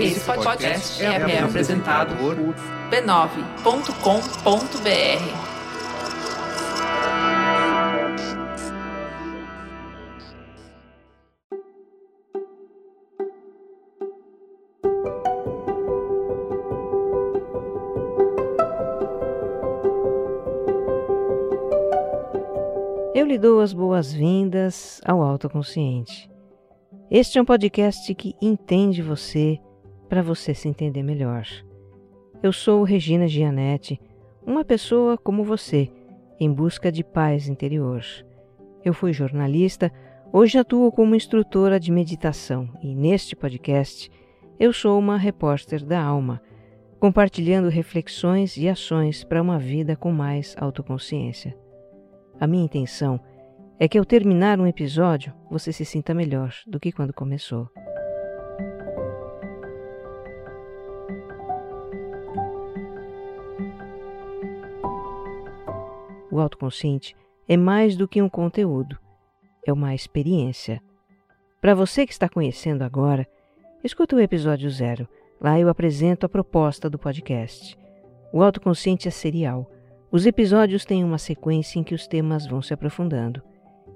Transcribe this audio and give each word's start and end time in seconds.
Esse 0.00 0.20
podcast 0.20 1.04
é, 1.04 1.08
é 1.08 1.42
apresentado 1.42 2.14
por 2.16 2.36
b9.com.br. 2.88 3.58
Eu 23.14 23.26
lhe 23.26 23.36
dou 23.36 23.60
as 23.60 23.72
boas-vindas 23.72 25.00
ao 25.04 25.20
Autoconsciente. 25.20 26.30
Este 27.10 27.38
é 27.38 27.42
um 27.42 27.44
podcast 27.44 28.14
que 28.14 28.36
entende 28.40 29.02
você 29.02 29.58
para 30.08 30.22
você 30.22 30.54
se 30.54 30.68
entender 30.68 31.02
melhor. 31.02 31.46
Eu 32.42 32.52
sou 32.52 32.82
Regina 32.82 33.28
Gianetti, 33.28 34.00
uma 34.44 34.64
pessoa 34.64 35.18
como 35.18 35.44
você, 35.44 35.90
em 36.40 36.52
busca 36.52 36.90
de 36.90 37.04
paz 37.04 37.48
interior. 37.48 38.02
Eu 38.84 38.94
fui 38.94 39.12
jornalista, 39.12 39.92
hoje 40.32 40.58
atuo 40.58 40.90
como 40.90 41.14
instrutora 41.14 41.78
de 41.78 41.90
meditação 41.90 42.68
e 42.82 42.94
neste 42.94 43.36
podcast 43.36 44.10
eu 44.58 44.72
sou 44.72 44.98
uma 44.98 45.16
repórter 45.16 45.84
da 45.84 46.02
alma, 46.02 46.40
compartilhando 46.98 47.68
reflexões 47.68 48.56
e 48.56 48.68
ações 48.68 49.22
para 49.22 49.42
uma 49.42 49.58
vida 49.58 49.94
com 49.94 50.10
mais 50.10 50.56
autoconsciência. 50.58 51.56
A 52.40 52.46
minha 52.46 52.64
intenção 52.64 53.20
é 53.78 53.86
que 53.86 53.98
ao 53.98 54.04
terminar 54.04 54.58
um 54.58 54.66
episódio 54.66 55.32
você 55.50 55.72
se 55.72 55.84
sinta 55.84 56.14
melhor 56.14 56.52
do 56.66 56.80
que 56.80 56.90
quando 56.90 57.12
começou. 57.12 57.68
O 66.38 66.40
autoconsciente 66.40 67.16
é 67.48 67.56
mais 67.56 67.96
do 67.96 68.06
que 68.06 68.22
um 68.22 68.28
conteúdo, 68.28 68.96
é 69.66 69.72
uma 69.72 69.92
experiência. 69.92 70.80
Para 71.60 71.74
você 71.74 72.06
que 72.06 72.12
está 72.12 72.28
conhecendo 72.28 72.82
agora, 72.82 73.26
escuta 73.82 74.14
o 74.14 74.20
episódio 74.20 74.70
zero. 74.70 75.08
Lá 75.40 75.58
eu 75.58 75.68
apresento 75.68 76.24
a 76.24 76.28
proposta 76.28 76.88
do 76.88 76.96
podcast. 76.96 77.76
O 78.32 78.40
autoconsciente 78.40 79.08
é 79.08 79.10
serial. 79.10 79.68
Os 80.12 80.26
episódios 80.26 80.84
têm 80.84 81.02
uma 81.02 81.18
sequência 81.18 81.80
em 81.80 81.82
que 81.82 81.92
os 81.92 82.06
temas 82.06 82.46
vão 82.46 82.62
se 82.62 82.72
aprofundando 82.72 83.42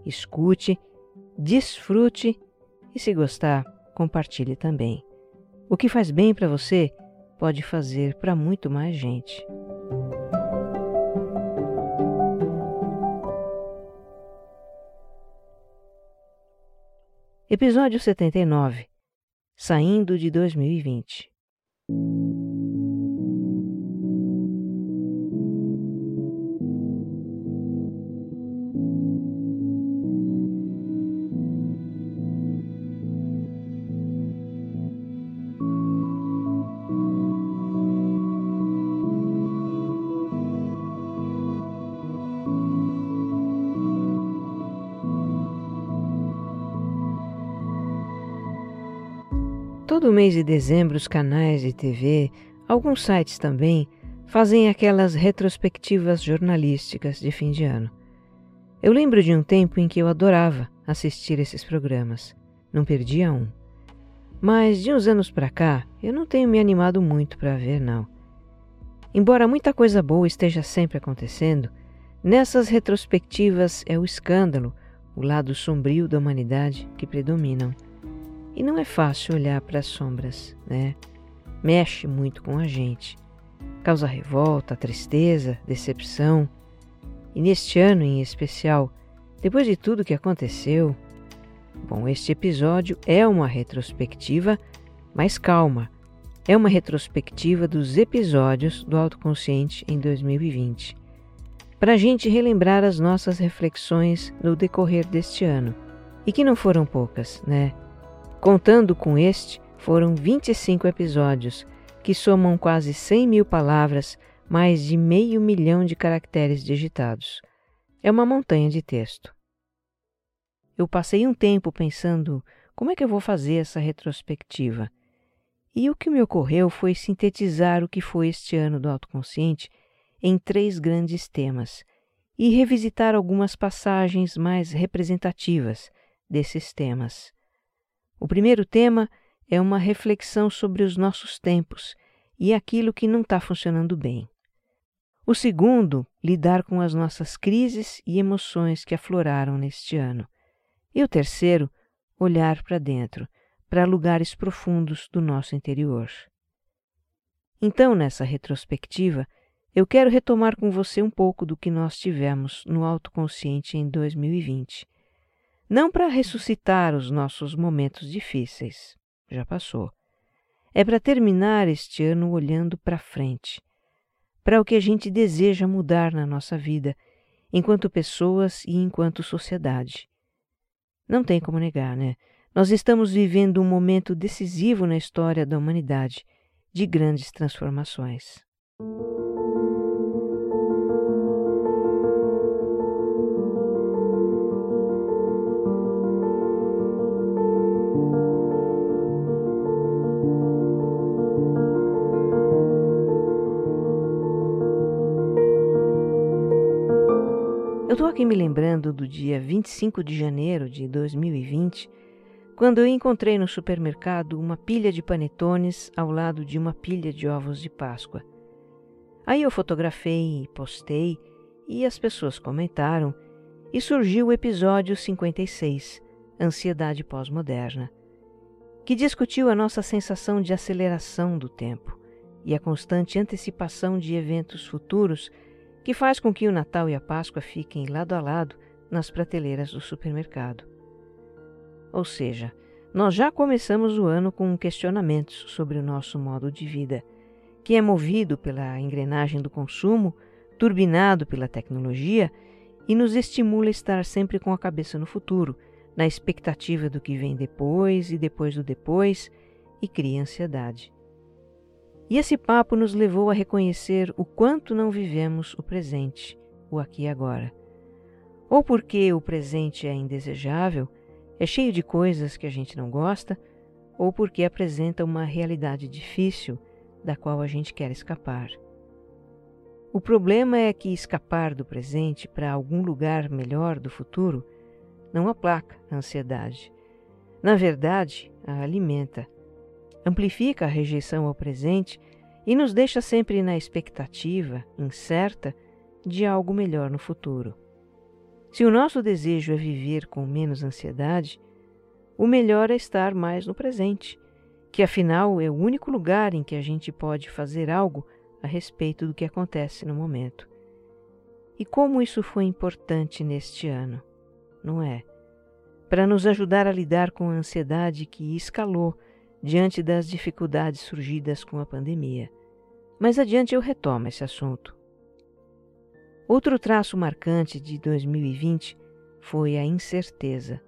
escute, 0.04 0.76
desfrute 1.38 2.36
e, 2.92 2.98
se 2.98 3.14
gostar, 3.14 3.62
compartilhe 3.94 4.56
também. 4.56 5.00
O 5.70 5.76
que 5.76 5.88
faz 5.88 6.10
bem 6.10 6.34
para 6.34 6.48
você 6.48 6.90
pode 7.38 7.62
fazer 7.62 8.16
para 8.16 8.34
muito 8.34 8.68
mais 8.68 8.96
gente. 8.96 9.46
Episódio 17.54 18.00
79 18.00 18.88
Saindo 19.54 20.16
de 20.16 20.30
2020 20.30 21.30
Todo 50.02 50.12
mês 50.12 50.34
de 50.34 50.42
dezembro, 50.42 50.96
os 50.96 51.06
canais 51.06 51.60
de 51.60 51.72
TV, 51.72 52.28
alguns 52.66 53.04
sites 53.04 53.38
também, 53.38 53.86
fazem 54.26 54.68
aquelas 54.68 55.14
retrospectivas 55.14 56.20
jornalísticas 56.20 57.20
de 57.20 57.30
fim 57.30 57.52
de 57.52 57.62
ano. 57.62 57.88
Eu 58.82 58.92
lembro 58.92 59.22
de 59.22 59.32
um 59.32 59.44
tempo 59.44 59.78
em 59.78 59.86
que 59.86 60.00
eu 60.00 60.08
adorava 60.08 60.68
assistir 60.84 61.38
esses 61.38 61.62
programas. 61.62 62.34
Não 62.72 62.84
perdia 62.84 63.32
um. 63.32 63.46
Mas 64.40 64.82
de 64.82 64.92
uns 64.92 65.06
anos 65.06 65.30
para 65.30 65.48
cá, 65.48 65.86
eu 66.02 66.12
não 66.12 66.26
tenho 66.26 66.48
me 66.48 66.58
animado 66.58 67.00
muito 67.00 67.38
para 67.38 67.56
ver, 67.56 67.80
não. 67.80 68.04
Embora 69.14 69.46
muita 69.46 69.72
coisa 69.72 70.02
boa 70.02 70.26
esteja 70.26 70.64
sempre 70.64 70.98
acontecendo, 70.98 71.70
nessas 72.24 72.68
retrospectivas 72.68 73.84
é 73.86 73.96
o 73.96 74.04
escândalo, 74.04 74.74
o 75.14 75.22
lado 75.22 75.54
sombrio 75.54 76.08
da 76.08 76.18
humanidade 76.18 76.88
que 76.98 77.06
predominam. 77.06 77.72
E 78.54 78.62
não 78.62 78.78
é 78.78 78.84
fácil 78.84 79.34
olhar 79.34 79.60
para 79.60 79.78
as 79.78 79.86
sombras, 79.86 80.56
né? 80.66 80.94
Mexe 81.62 82.06
muito 82.06 82.42
com 82.42 82.58
a 82.58 82.66
gente. 82.66 83.16
Causa 83.82 84.06
revolta, 84.06 84.76
tristeza, 84.76 85.58
decepção. 85.66 86.48
E 87.34 87.40
neste 87.40 87.78
ano 87.78 88.02
em 88.02 88.20
especial, 88.20 88.92
depois 89.40 89.66
de 89.66 89.76
tudo 89.76 90.04
que 90.04 90.14
aconteceu, 90.14 90.94
bom, 91.88 92.06
este 92.06 92.32
episódio 92.32 92.98
é 93.06 93.26
uma 93.26 93.46
retrospectiva, 93.46 94.58
mas 95.14 95.38
calma, 95.38 95.90
é 96.46 96.56
uma 96.56 96.68
retrospectiva 96.68 97.66
dos 97.66 97.96
episódios 97.96 98.84
do 98.84 98.96
Autoconsciente 98.96 99.84
em 99.88 99.98
2020, 99.98 100.96
para 101.80 101.94
a 101.94 101.96
gente 101.96 102.28
relembrar 102.28 102.84
as 102.84 103.00
nossas 103.00 103.38
reflexões 103.38 104.32
no 104.42 104.54
decorrer 104.54 105.06
deste 105.06 105.44
ano, 105.44 105.74
e 106.26 106.32
que 106.32 106.44
não 106.44 106.54
foram 106.54 106.84
poucas, 106.84 107.42
né? 107.46 107.72
Contando 108.42 108.96
com 108.96 109.16
este, 109.16 109.62
foram 109.78 110.16
25 110.16 110.88
episódios, 110.88 111.64
que 112.02 112.12
somam 112.12 112.58
quase 112.58 112.92
100 112.92 113.28
mil 113.28 113.44
palavras, 113.44 114.18
mais 114.50 114.82
de 114.82 114.96
meio 114.96 115.40
milhão 115.40 115.84
de 115.84 115.94
caracteres 115.94 116.64
digitados. 116.64 117.40
É 118.02 118.10
uma 118.10 118.26
montanha 118.26 118.68
de 118.68 118.82
texto. 118.82 119.32
Eu 120.76 120.88
passei 120.88 121.24
um 121.24 121.32
tempo 121.32 121.70
pensando 121.70 122.44
como 122.74 122.90
é 122.90 122.96
que 122.96 123.04
eu 123.04 123.08
vou 123.08 123.20
fazer 123.20 123.58
essa 123.58 123.78
retrospectiva. 123.78 124.90
E 125.72 125.88
o 125.88 125.94
que 125.94 126.10
me 126.10 126.20
ocorreu 126.20 126.68
foi 126.68 126.96
sintetizar 126.96 127.84
o 127.84 127.88
que 127.88 128.00
foi 128.00 128.26
este 128.26 128.56
ano 128.56 128.80
do 128.80 128.88
autoconsciente 128.88 129.70
em 130.20 130.36
três 130.36 130.80
grandes 130.80 131.28
temas 131.28 131.84
e 132.36 132.48
revisitar 132.56 133.14
algumas 133.14 133.54
passagens 133.54 134.36
mais 134.36 134.72
representativas 134.72 135.92
desses 136.28 136.72
temas. 136.72 137.32
O 138.22 138.28
primeiro 138.28 138.64
tema 138.64 139.10
é 139.50 139.60
uma 139.60 139.78
reflexão 139.78 140.48
sobre 140.48 140.84
os 140.84 140.96
nossos 140.96 141.40
tempos 141.40 141.96
e 142.38 142.54
aquilo 142.54 142.92
que 142.92 143.08
não 143.08 143.22
está 143.22 143.40
funcionando 143.40 143.96
bem. 143.96 144.28
O 145.26 145.34
segundo, 145.34 146.06
lidar 146.22 146.62
com 146.62 146.80
as 146.80 146.94
nossas 146.94 147.36
crises 147.36 148.00
e 148.06 148.20
emoções 148.20 148.84
que 148.84 148.94
afloraram 148.94 149.58
neste 149.58 149.96
ano. 149.96 150.24
E 150.94 151.02
o 151.02 151.08
terceiro, 151.08 151.68
olhar 152.16 152.62
para 152.62 152.78
dentro, 152.78 153.26
para 153.68 153.84
lugares 153.84 154.36
profundos 154.36 155.08
do 155.12 155.20
nosso 155.20 155.56
interior. 155.56 156.08
Então, 157.60 157.92
nessa 157.92 158.22
retrospectiva, 158.22 159.26
eu 159.74 159.84
quero 159.84 160.08
retomar 160.08 160.54
com 160.56 160.70
você 160.70 161.02
um 161.02 161.10
pouco 161.10 161.44
do 161.44 161.56
que 161.56 161.72
nós 161.72 161.98
tivemos 161.98 162.62
no 162.66 162.84
autoconsciente 162.84 163.76
em 163.76 163.90
2020 163.90 164.86
não 165.72 165.90
para 165.90 166.06
ressuscitar 166.06 166.94
os 166.94 167.10
nossos 167.10 167.54
momentos 167.54 168.12
difíceis, 168.12 168.94
já 169.30 169.42
passou. 169.42 169.90
É 170.74 170.84
para 170.84 171.00
terminar 171.00 171.66
este 171.66 172.04
ano 172.04 172.30
olhando 172.30 172.76
para 172.76 172.98
frente, 172.98 173.58
para 174.44 174.60
o 174.60 174.66
que 174.66 174.74
a 174.74 174.80
gente 174.80 175.10
deseja 175.10 175.66
mudar 175.66 176.12
na 176.12 176.26
nossa 176.26 176.58
vida, 176.58 176.94
enquanto 177.50 177.88
pessoas 177.88 178.66
e 178.66 178.76
enquanto 178.76 179.22
sociedade. 179.22 180.10
Não 181.08 181.24
tem 181.24 181.40
como 181.40 181.58
negar, 181.58 181.96
né? 181.96 182.16
Nós 182.54 182.70
estamos 182.70 183.14
vivendo 183.14 183.58
um 183.58 183.66
momento 183.66 184.14
decisivo 184.14 184.86
na 184.86 184.98
história 184.98 185.46
da 185.46 185.56
humanidade, 185.56 186.22
de 186.70 186.84
grandes 186.84 187.32
transformações. 187.32 188.44
Eu 207.92 207.94
estou 207.94 208.08
aqui 208.08 208.24
me 208.24 208.34
lembrando 208.34 208.90
do 208.90 209.06
dia 209.06 209.38
25 209.38 210.02
de 210.02 210.16
janeiro 210.16 210.66
de 210.66 210.88
2020, 210.88 211.90
quando 212.56 212.78
eu 212.78 212.86
encontrei 212.86 213.38
no 213.38 213.46
supermercado 213.46 214.40
uma 214.40 214.56
pilha 214.56 214.90
de 214.90 215.02
panetones 215.02 215.92
ao 215.94 216.10
lado 216.10 216.42
de 216.42 216.58
uma 216.58 216.72
pilha 216.72 217.12
de 217.12 217.28
ovos 217.28 217.60
de 217.60 217.68
Páscoa. 217.68 218.24
Aí 219.26 219.42
eu 219.42 219.50
fotografei 219.50 220.44
e 220.44 220.48
postei, 220.54 221.18
e 221.68 221.84
as 221.84 221.98
pessoas 221.98 222.38
comentaram, 222.38 223.14
e 223.70 223.78
surgiu 223.78 224.28
o 224.28 224.32
episódio 224.32 224.96
56, 224.96 226.00
Ansiedade 226.40 227.04
Pós-Moderna, 227.04 227.90
que 228.86 228.94
discutiu 228.94 229.50
a 229.50 229.54
nossa 229.54 229.82
sensação 229.82 230.40
de 230.40 230.54
aceleração 230.54 231.36
do 231.36 231.46
tempo 231.46 232.00
e 232.42 232.54
a 232.54 232.58
constante 232.58 233.18
antecipação 233.18 233.98
de 233.98 234.14
eventos 234.14 234.66
futuros 234.66 235.30
que 235.84 235.92
faz 235.94 236.20
com 236.20 236.32
que 236.32 236.46
o 236.46 236.52
Natal 236.52 236.88
e 236.88 236.94
a 236.94 237.00
Páscoa 237.00 237.42
fiquem 237.42 237.86
lado 237.86 238.12
a 238.12 238.20
lado 238.20 238.56
nas 238.90 239.10
prateleiras 239.10 239.72
do 239.72 239.80
supermercado. 239.80 240.64
Ou 241.92 242.04
seja, 242.04 242.52
nós 242.94 243.14
já 243.14 243.30
começamos 243.30 243.98
o 243.98 244.06
ano 244.06 244.30
com 244.30 244.56
questionamentos 244.56 245.44
sobre 245.48 245.78
o 245.78 245.82
nosso 245.82 246.18
modo 246.18 246.52
de 246.52 246.66
vida, 246.66 247.02
que 247.64 247.74
é 247.74 247.82
movido 247.82 248.36
pela 248.36 248.78
engrenagem 248.78 249.40
do 249.40 249.48
consumo, 249.48 250.14
turbinado 250.58 251.26
pela 251.26 251.48
tecnologia 251.48 252.30
e 252.86 252.94
nos 252.94 253.14
estimula 253.14 253.68
a 253.68 253.70
estar 253.70 254.04
sempre 254.04 254.38
com 254.38 254.52
a 254.52 254.58
cabeça 254.58 254.98
no 254.98 255.06
futuro, 255.06 255.56
na 255.96 256.06
expectativa 256.06 256.88
do 256.88 257.00
que 257.00 257.16
vem 257.16 257.34
depois 257.34 258.10
e 258.10 258.18
depois 258.18 258.54
do 258.54 258.62
depois, 258.62 259.30
e 259.80 259.88
cria 259.88 260.22
ansiedade. 260.22 260.92
E 262.12 262.18
esse 262.18 262.36
papo 262.36 262.76
nos 262.76 262.92
levou 262.92 263.30
a 263.30 263.32
reconhecer 263.32 264.12
o 264.18 264.22
quanto 264.22 264.74
não 264.74 264.90
vivemos 264.90 265.54
o 265.54 265.62
presente, 265.62 266.38
o 266.70 266.78
aqui 266.78 267.04
e 267.04 267.08
agora. 267.08 267.50
Ou 268.50 268.62
porque 268.62 269.10
o 269.14 269.18
presente 269.18 269.88
é 269.88 269.94
indesejável, 269.94 270.86
é 271.40 271.46
cheio 271.46 271.72
de 271.72 271.82
coisas 271.82 272.36
que 272.36 272.46
a 272.46 272.50
gente 272.50 272.76
não 272.76 272.90
gosta, 272.90 273.40
ou 273.98 274.12
porque 274.12 274.44
apresenta 274.44 275.02
uma 275.02 275.24
realidade 275.24 275.88
difícil 275.88 276.58
da 277.02 277.16
qual 277.16 277.40
a 277.40 277.46
gente 277.46 277.72
quer 277.72 277.90
escapar. 277.90 278.50
O 279.90 279.98
problema 279.98 280.58
é 280.58 280.70
que 280.70 280.92
escapar 280.92 281.54
do 281.54 281.64
presente 281.64 282.28
para 282.28 282.52
algum 282.52 282.82
lugar 282.82 283.30
melhor 283.30 283.80
do 283.80 283.88
futuro 283.88 284.46
não 285.14 285.28
aplaca 285.28 285.78
a 285.90 285.96
ansiedade. 285.96 286.70
Na 287.42 287.56
verdade, 287.56 288.30
a 288.46 288.60
alimenta. 288.60 289.26
Amplifica 290.04 290.64
a 290.64 290.68
rejeição 290.68 291.26
ao 291.26 291.34
presente 291.34 292.00
e 292.46 292.54
nos 292.54 292.74
deixa 292.74 293.00
sempre 293.00 293.42
na 293.42 293.56
expectativa, 293.56 294.64
incerta, 294.78 295.54
de 296.04 296.26
algo 296.26 296.52
melhor 296.52 296.90
no 296.90 296.98
futuro. 296.98 297.54
Se 298.50 298.64
o 298.64 298.70
nosso 298.70 299.02
desejo 299.02 299.52
é 299.52 299.56
viver 299.56 300.06
com 300.06 300.26
menos 300.26 300.64
ansiedade, 300.64 301.40
o 302.18 302.26
melhor 302.26 302.70
é 302.70 302.74
estar 302.74 303.14
mais 303.14 303.46
no 303.46 303.54
presente, 303.54 304.18
que 304.70 304.82
afinal 304.82 305.40
é 305.40 305.50
o 305.50 305.54
único 305.54 305.90
lugar 305.90 306.34
em 306.34 306.42
que 306.42 306.56
a 306.56 306.60
gente 306.60 306.90
pode 306.90 307.30
fazer 307.30 307.70
algo 307.70 308.06
a 308.42 308.46
respeito 308.46 309.06
do 309.06 309.14
que 309.14 309.24
acontece 309.24 309.86
no 309.86 309.94
momento. 309.94 310.48
E 311.58 311.64
como 311.64 312.02
isso 312.02 312.22
foi 312.22 312.44
importante 312.44 313.22
neste 313.22 313.68
ano, 313.68 314.02
não 314.64 314.82
é? 314.82 315.02
Para 315.88 316.06
nos 316.06 316.26
ajudar 316.26 316.66
a 316.66 316.72
lidar 316.72 317.10
com 317.10 317.30
a 317.30 317.34
ansiedade 317.34 318.04
que 318.04 318.34
escalou 318.34 318.98
diante 319.42 319.82
das 319.82 320.08
dificuldades 320.08 320.80
surgidas 320.80 321.42
com 321.42 321.58
a 321.58 321.66
pandemia. 321.66 322.30
Mas 322.98 323.18
adiante 323.18 323.54
eu 323.54 323.60
retomo 323.60 324.08
esse 324.08 324.22
assunto. 324.22 324.76
Outro 326.28 326.58
traço 326.58 326.96
marcante 326.96 327.58
de 327.58 327.78
2020 327.78 328.78
foi 329.20 329.56
a 329.56 329.64
incerteza. 329.64 330.60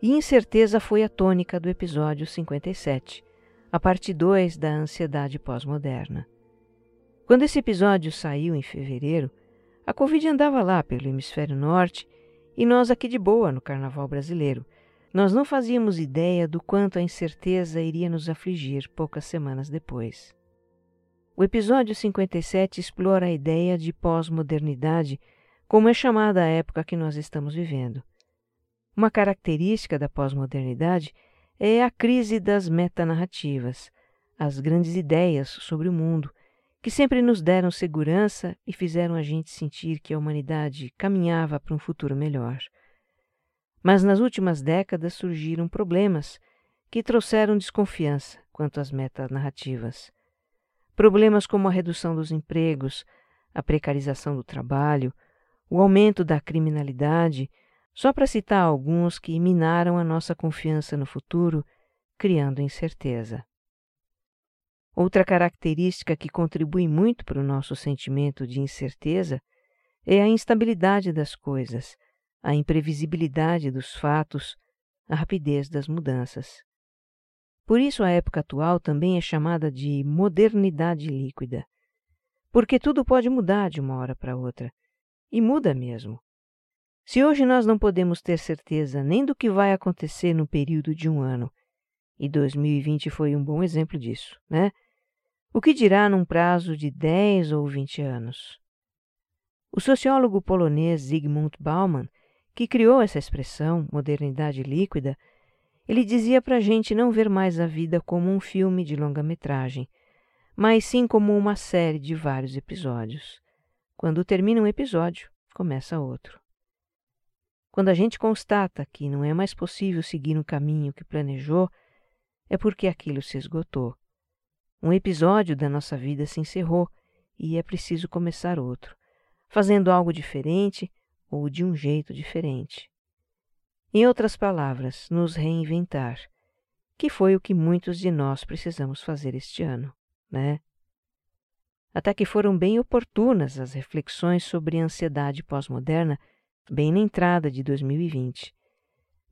E 0.00 0.12
incerteza 0.12 0.80
foi 0.80 1.02
a 1.02 1.08
tônica 1.08 1.58
do 1.58 1.68
episódio 1.68 2.26
57, 2.26 3.24
a 3.70 3.78
parte 3.78 4.14
2 4.14 4.56
da 4.56 4.70
ansiedade 4.70 5.38
pós-moderna. 5.38 6.26
Quando 7.26 7.42
esse 7.42 7.58
episódio 7.58 8.10
saiu 8.10 8.54
em 8.54 8.62
fevereiro, 8.62 9.30
a 9.86 9.92
Covid 9.92 10.26
andava 10.28 10.62
lá 10.62 10.82
pelo 10.82 11.08
hemisfério 11.08 11.56
norte 11.56 12.08
e 12.56 12.64
nós 12.64 12.90
aqui 12.90 13.08
de 13.08 13.18
boa 13.18 13.52
no 13.52 13.60
carnaval 13.60 14.06
brasileiro. 14.06 14.64
Nós 15.12 15.32
não 15.32 15.44
fazíamos 15.44 15.98
ideia 15.98 16.46
do 16.46 16.62
quanto 16.62 16.96
a 16.96 17.02
incerteza 17.02 17.80
iria 17.80 18.08
nos 18.08 18.28
afligir 18.28 18.88
poucas 18.90 19.24
semanas 19.24 19.68
depois. 19.68 20.32
O 21.36 21.42
episódio 21.42 21.96
57 21.96 22.80
explora 22.80 23.26
a 23.26 23.32
ideia 23.32 23.76
de 23.76 23.92
pós-modernidade, 23.92 25.18
como 25.66 25.88
é 25.88 25.94
chamada 25.94 26.42
a 26.42 26.46
época 26.46 26.84
que 26.84 26.96
nós 26.96 27.16
estamos 27.16 27.54
vivendo. 27.54 28.00
Uma 28.96 29.10
característica 29.10 29.98
da 29.98 30.08
pós-modernidade 30.08 31.12
é 31.58 31.82
a 31.82 31.90
crise 31.90 32.38
das 32.38 32.68
metanarrativas, 32.68 33.90
as 34.38 34.60
grandes 34.60 34.94
ideias 34.94 35.48
sobre 35.48 35.88
o 35.88 35.92
mundo, 35.92 36.30
que 36.80 36.90
sempre 36.90 37.20
nos 37.20 37.42
deram 37.42 37.70
segurança 37.70 38.56
e 38.64 38.72
fizeram 38.72 39.16
a 39.16 39.22
gente 39.22 39.50
sentir 39.50 39.98
que 39.98 40.14
a 40.14 40.18
humanidade 40.18 40.94
caminhava 40.96 41.58
para 41.58 41.74
um 41.74 41.78
futuro 41.78 42.14
melhor. 42.14 42.58
Mas 43.82 44.04
nas 44.04 44.20
últimas 44.20 44.60
décadas 44.60 45.14
surgiram 45.14 45.68
problemas 45.68 46.38
que 46.90 47.02
trouxeram 47.02 47.56
desconfiança 47.56 48.38
quanto 48.52 48.80
às 48.80 48.90
metanarrativas. 48.90 50.12
Problemas 50.94 51.46
como 51.46 51.68
a 51.68 51.70
redução 51.70 52.14
dos 52.14 52.30
empregos, 52.30 53.04
a 53.54 53.62
precarização 53.62 54.36
do 54.36 54.44
trabalho, 54.44 55.14
o 55.68 55.80
aumento 55.80 56.24
da 56.24 56.40
criminalidade, 56.40 57.48
só 57.94 58.12
para 58.12 58.26
citar 58.26 58.62
alguns 58.62 59.18
que 59.18 59.38
minaram 59.38 59.96
a 59.96 60.04
nossa 60.04 60.34
confiança 60.34 60.96
no 60.96 61.06
futuro, 61.06 61.64
criando 62.18 62.60
incerteza. 62.60 63.44
Outra 64.94 65.24
característica 65.24 66.16
que 66.16 66.28
contribui 66.28 66.86
muito 66.88 67.24
para 67.24 67.40
o 67.40 67.44
nosso 67.44 67.76
sentimento 67.76 68.46
de 68.46 68.60
incerteza 68.60 69.40
é 70.04 70.20
a 70.20 70.28
instabilidade 70.28 71.12
das 71.12 71.34
coisas, 71.34 71.96
a 72.42 72.54
imprevisibilidade 72.54 73.70
dos 73.70 73.94
fatos, 73.94 74.56
a 75.08 75.14
rapidez 75.14 75.68
das 75.68 75.86
mudanças. 75.86 76.62
Por 77.66 77.80
isso, 77.80 78.02
a 78.02 78.10
época 78.10 78.40
atual 78.40 78.80
também 78.80 79.16
é 79.16 79.20
chamada 79.20 79.70
de 79.70 80.02
modernidade 80.04 81.08
líquida, 81.08 81.64
porque 82.50 82.78
tudo 82.78 83.04
pode 83.04 83.28
mudar 83.28 83.70
de 83.70 83.80
uma 83.80 83.96
hora 83.96 84.16
para 84.16 84.36
outra, 84.36 84.72
e 85.30 85.40
muda 85.40 85.74
mesmo. 85.74 86.20
Se 87.04 87.24
hoje 87.24 87.44
nós 87.44 87.66
não 87.66 87.78
podemos 87.78 88.20
ter 88.20 88.38
certeza 88.38 89.02
nem 89.02 89.24
do 89.24 89.34
que 89.34 89.50
vai 89.50 89.72
acontecer 89.72 90.34
no 90.34 90.46
período 90.46 90.94
de 90.94 91.08
um 91.08 91.20
ano, 91.20 91.52
e 92.18 92.28
2020 92.28 93.08
foi 93.10 93.34
um 93.34 93.42
bom 93.42 93.62
exemplo 93.62 93.98
disso, 93.98 94.38
né? 94.48 94.70
O 95.52 95.60
que 95.60 95.74
dirá 95.74 96.08
num 96.08 96.24
prazo 96.24 96.76
de 96.76 96.90
10 96.90 97.50
ou 97.50 97.66
20 97.66 98.02
anos? 98.02 98.60
O 99.72 99.80
sociólogo 99.80 100.42
polonês 100.42 101.02
Zygmunt 101.02 101.54
Bauman, 101.58 102.08
que 102.60 102.68
criou 102.68 103.00
essa 103.00 103.18
expressão, 103.18 103.88
modernidade 103.90 104.62
líquida, 104.62 105.16
ele 105.88 106.04
dizia 106.04 106.42
para 106.42 106.56
a 106.56 106.60
gente 106.60 106.94
não 106.94 107.10
ver 107.10 107.26
mais 107.26 107.58
a 107.58 107.66
vida 107.66 108.02
como 108.02 108.28
um 108.28 108.38
filme 108.38 108.84
de 108.84 108.96
longa-metragem, 108.96 109.88
mas 110.54 110.84
sim 110.84 111.06
como 111.06 111.34
uma 111.34 111.56
série 111.56 111.98
de 111.98 112.14
vários 112.14 112.54
episódios. 112.54 113.40
Quando 113.96 114.26
termina 114.26 114.60
um 114.60 114.66
episódio, 114.66 115.30
começa 115.54 115.98
outro. 115.98 116.38
Quando 117.72 117.88
a 117.88 117.94
gente 117.94 118.18
constata 118.18 118.86
que 118.92 119.08
não 119.08 119.24
é 119.24 119.32
mais 119.32 119.54
possível 119.54 120.02
seguir 120.02 120.36
um 120.36 120.42
caminho 120.42 120.92
que 120.92 121.02
planejou, 121.02 121.66
é 122.50 122.58
porque 122.58 122.86
aquilo 122.86 123.22
se 123.22 123.38
esgotou. 123.38 123.96
Um 124.82 124.92
episódio 124.92 125.56
da 125.56 125.70
nossa 125.70 125.96
vida 125.96 126.26
se 126.26 126.40
encerrou 126.40 126.90
e 127.38 127.56
é 127.56 127.62
preciso 127.62 128.06
começar 128.06 128.58
outro, 128.58 128.94
fazendo 129.48 129.90
algo 129.90 130.12
diferente 130.12 130.92
ou 131.30 131.48
de 131.48 131.64
um 131.64 131.74
jeito 131.74 132.12
diferente. 132.12 132.90
Em 133.94 134.06
outras 134.06 134.36
palavras, 134.36 135.08
nos 135.10 135.36
reinventar, 135.36 136.18
que 136.98 137.08
foi 137.08 137.34
o 137.34 137.40
que 137.40 137.54
muitos 137.54 137.98
de 137.98 138.10
nós 138.10 138.44
precisamos 138.44 139.02
fazer 139.02 139.34
este 139.34 139.62
ano, 139.62 139.92
né? 140.30 140.60
Até 141.92 142.14
que 142.14 142.24
foram 142.24 142.56
bem 142.56 142.78
oportunas 142.78 143.58
as 143.58 143.72
reflexões 143.72 144.44
sobre 144.44 144.78
a 144.78 144.84
ansiedade 144.84 145.42
pós-moderna, 145.42 146.18
bem 146.70 146.92
na 146.92 147.00
entrada 147.00 147.50
de 147.50 147.62
2020. 147.62 148.54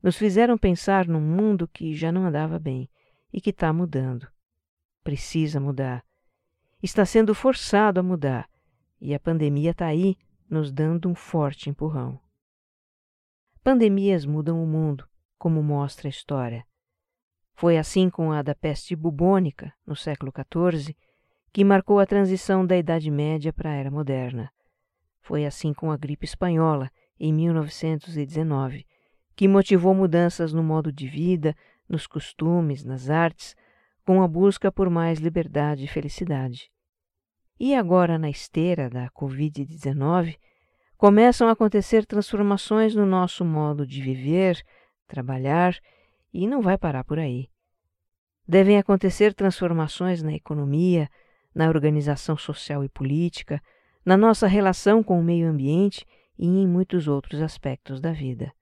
Nos 0.01 0.17
fizeram 0.17 0.57
pensar 0.57 1.07
num 1.07 1.21
mundo 1.21 1.67
que 1.67 1.93
já 1.93 2.11
não 2.11 2.25
andava 2.25 2.59
bem 2.59 2.89
e 3.31 3.39
que 3.39 3.51
está 3.51 3.71
mudando. 3.71 4.27
Precisa 5.03 5.59
mudar. 5.59 6.03
Está 6.81 7.05
sendo 7.05 7.33
forçado 7.33 7.99
a 7.99 8.03
mudar 8.03 8.49
e 8.99 9.13
a 9.13 9.19
pandemia 9.19 9.71
está 9.71 9.85
aí 9.85 10.17
nos 10.49 10.71
dando 10.71 11.07
um 11.07 11.15
forte 11.15 11.69
empurrão. 11.69 12.19
Pandemias 13.63 14.25
mudam 14.25 14.63
o 14.63 14.65
mundo, 14.65 15.07
como 15.37 15.61
mostra 15.61 16.07
a 16.07 16.09
história. 16.09 16.65
Foi 17.53 17.77
assim 17.77 18.09
com 18.09 18.31
a 18.31 18.41
da 18.41 18.55
peste 18.55 18.95
bubônica, 18.95 19.71
no 19.85 19.95
século 19.95 20.31
XIV, 20.31 20.95
que 21.51 21.63
marcou 21.63 21.99
a 21.99 22.05
transição 22.05 22.65
da 22.65 22.77
Idade 22.77 23.11
Média 23.11 23.51
para 23.51 23.69
a 23.69 23.73
Era 23.73 23.91
Moderna. 23.91 24.51
Foi 25.21 25.45
assim 25.45 25.73
com 25.73 25.91
a 25.91 25.97
gripe 25.97 26.25
espanhola, 26.25 26.89
em 27.19 27.33
1919, 27.33 28.85
que 29.35 29.47
motivou 29.47 29.93
mudanças 29.93 30.53
no 30.53 30.63
modo 30.63 30.91
de 30.91 31.07
vida, 31.07 31.55
nos 31.87 32.07
costumes, 32.07 32.83
nas 32.83 33.09
artes, 33.09 33.55
com 34.05 34.23
a 34.23 34.27
busca 34.27 34.71
por 34.71 34.89
mais 34.89 35.19
liberdade 35.19 35.83
e 35.83 35.87
felicidade. 35.87 36.71
E 37.59 37.75
agora, 37.75 38.17
na 38.17 38.29
esteira 38.29 38.89
da 38.89 39.09
Covid-19, 39.09 40.37
começam 40.95 41.49
a 41.49 41.51
acontecer 41.51 42.05
transformações 42.05 42.95
no 42.95 43.05
nosso 43.05 43.43
modo 43.43 43.85
de 43.85 44.01
viver, 44.01 44.63
trabalhar, 45.07 45.77
e 46.33 46.47
não 46.47 46.61
vai 46.61 46.77
parar 46.77 47.03
por 47.03 47.19
aí. 47.19 47.49
Devem 48.47 48.77
acontecer 48.77 49.33
transformações 49.33 50.23
na 50.23 50.33
economia, 50.33 51.09
na 51.53 51.67
organização 51.67 52.37
social 52.37 52.83
e 52.83 52.89
política, 52.89 53.61
na 54.05 54.15
nossa 54.15 54.47
relação 54.47 55.03
com 55.03 55.19
o 55.19 55.23
meio 55.23 55.49
ambiente 55.49 56.05
e 56.37 56.47
em 56.47 56.67
muitos 56.67 57.07
outros 57.07 57.41
aspectos 57.41 57.99
da 57.99 58.13
vida. 58.13 58.53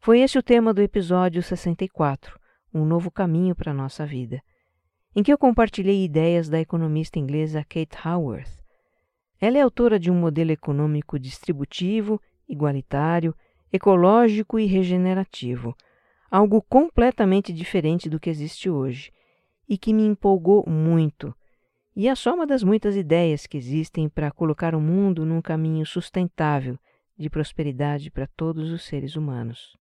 Foi 0.00 0.20
esse 0.20 0.38
o 0.38 0.42
tema 0.42 0.74
do 0.74 0.82
episódio 0.82 1.42
64, 1.42 2.38
Um 2.74 2.84
Novo 2.84 3.10
Caminho 3.10 3.54
para 3.54 3.70
a 3.70 3.74
Nossa 3.74 4.04
Vida, 4.04 4.42
em 5.14 5.22
que 5.22 5.32
eu 5.32 5.38
compartilhei 5.38 6.04
ideias 6.04 6.48
da 6.48 6.60
economista 6.60 7.18
inglesa 7.18 7.64
Kate 7.64 7.96
Howarth. 8.06 8.60
Ela 9.40 9.58
é 9.58 9.60
autora 9.60 9.98
de 9.98 10.10
um 10.10 10.14
modelo 10.14 10.52
econômico 10.52 11.18
distributivo, 11.18 12.20
igualitário, 12.48 13.34
ecológico 13.72 14.58
e 14.58 14.66
regenerativo, 14.66 15.76
algo 16.30 16.62
completamente 16.62 17.52
diferente 17.52 18.08
do 18.08 18.20
que 18.20 18.30
existe 18.30 18.68
hoje 18.68 19.12
e 19.68 19.78
que 19.78 19.92
me 19.92 20.04
empolgou 20.04 20.68
muito. 20.68 21.34
E 21.94 22.08
é 22.08 22.14
só 22.14 22.34
uma 22.34 22.46
das 22.46 22.62
muitas 22.62 22.96
ideias 22.96 23.46
que 23.46 23.56
existem 23.56 24.08
para 24.08 24.30
colocar 24.30 24.74
o 24.74 24.80
mundo 24.80 25.24
num 25.24 25.42
caminho 25.42 25.84
sustentável 25.84 26.78
de 27.16 27.28
prosperidade 27.28 28.10
para 28.10 28.26
todos 28.28 28.70
os 28.70 28.84
seres 28.84 29.16
humanos. 29.16 29.76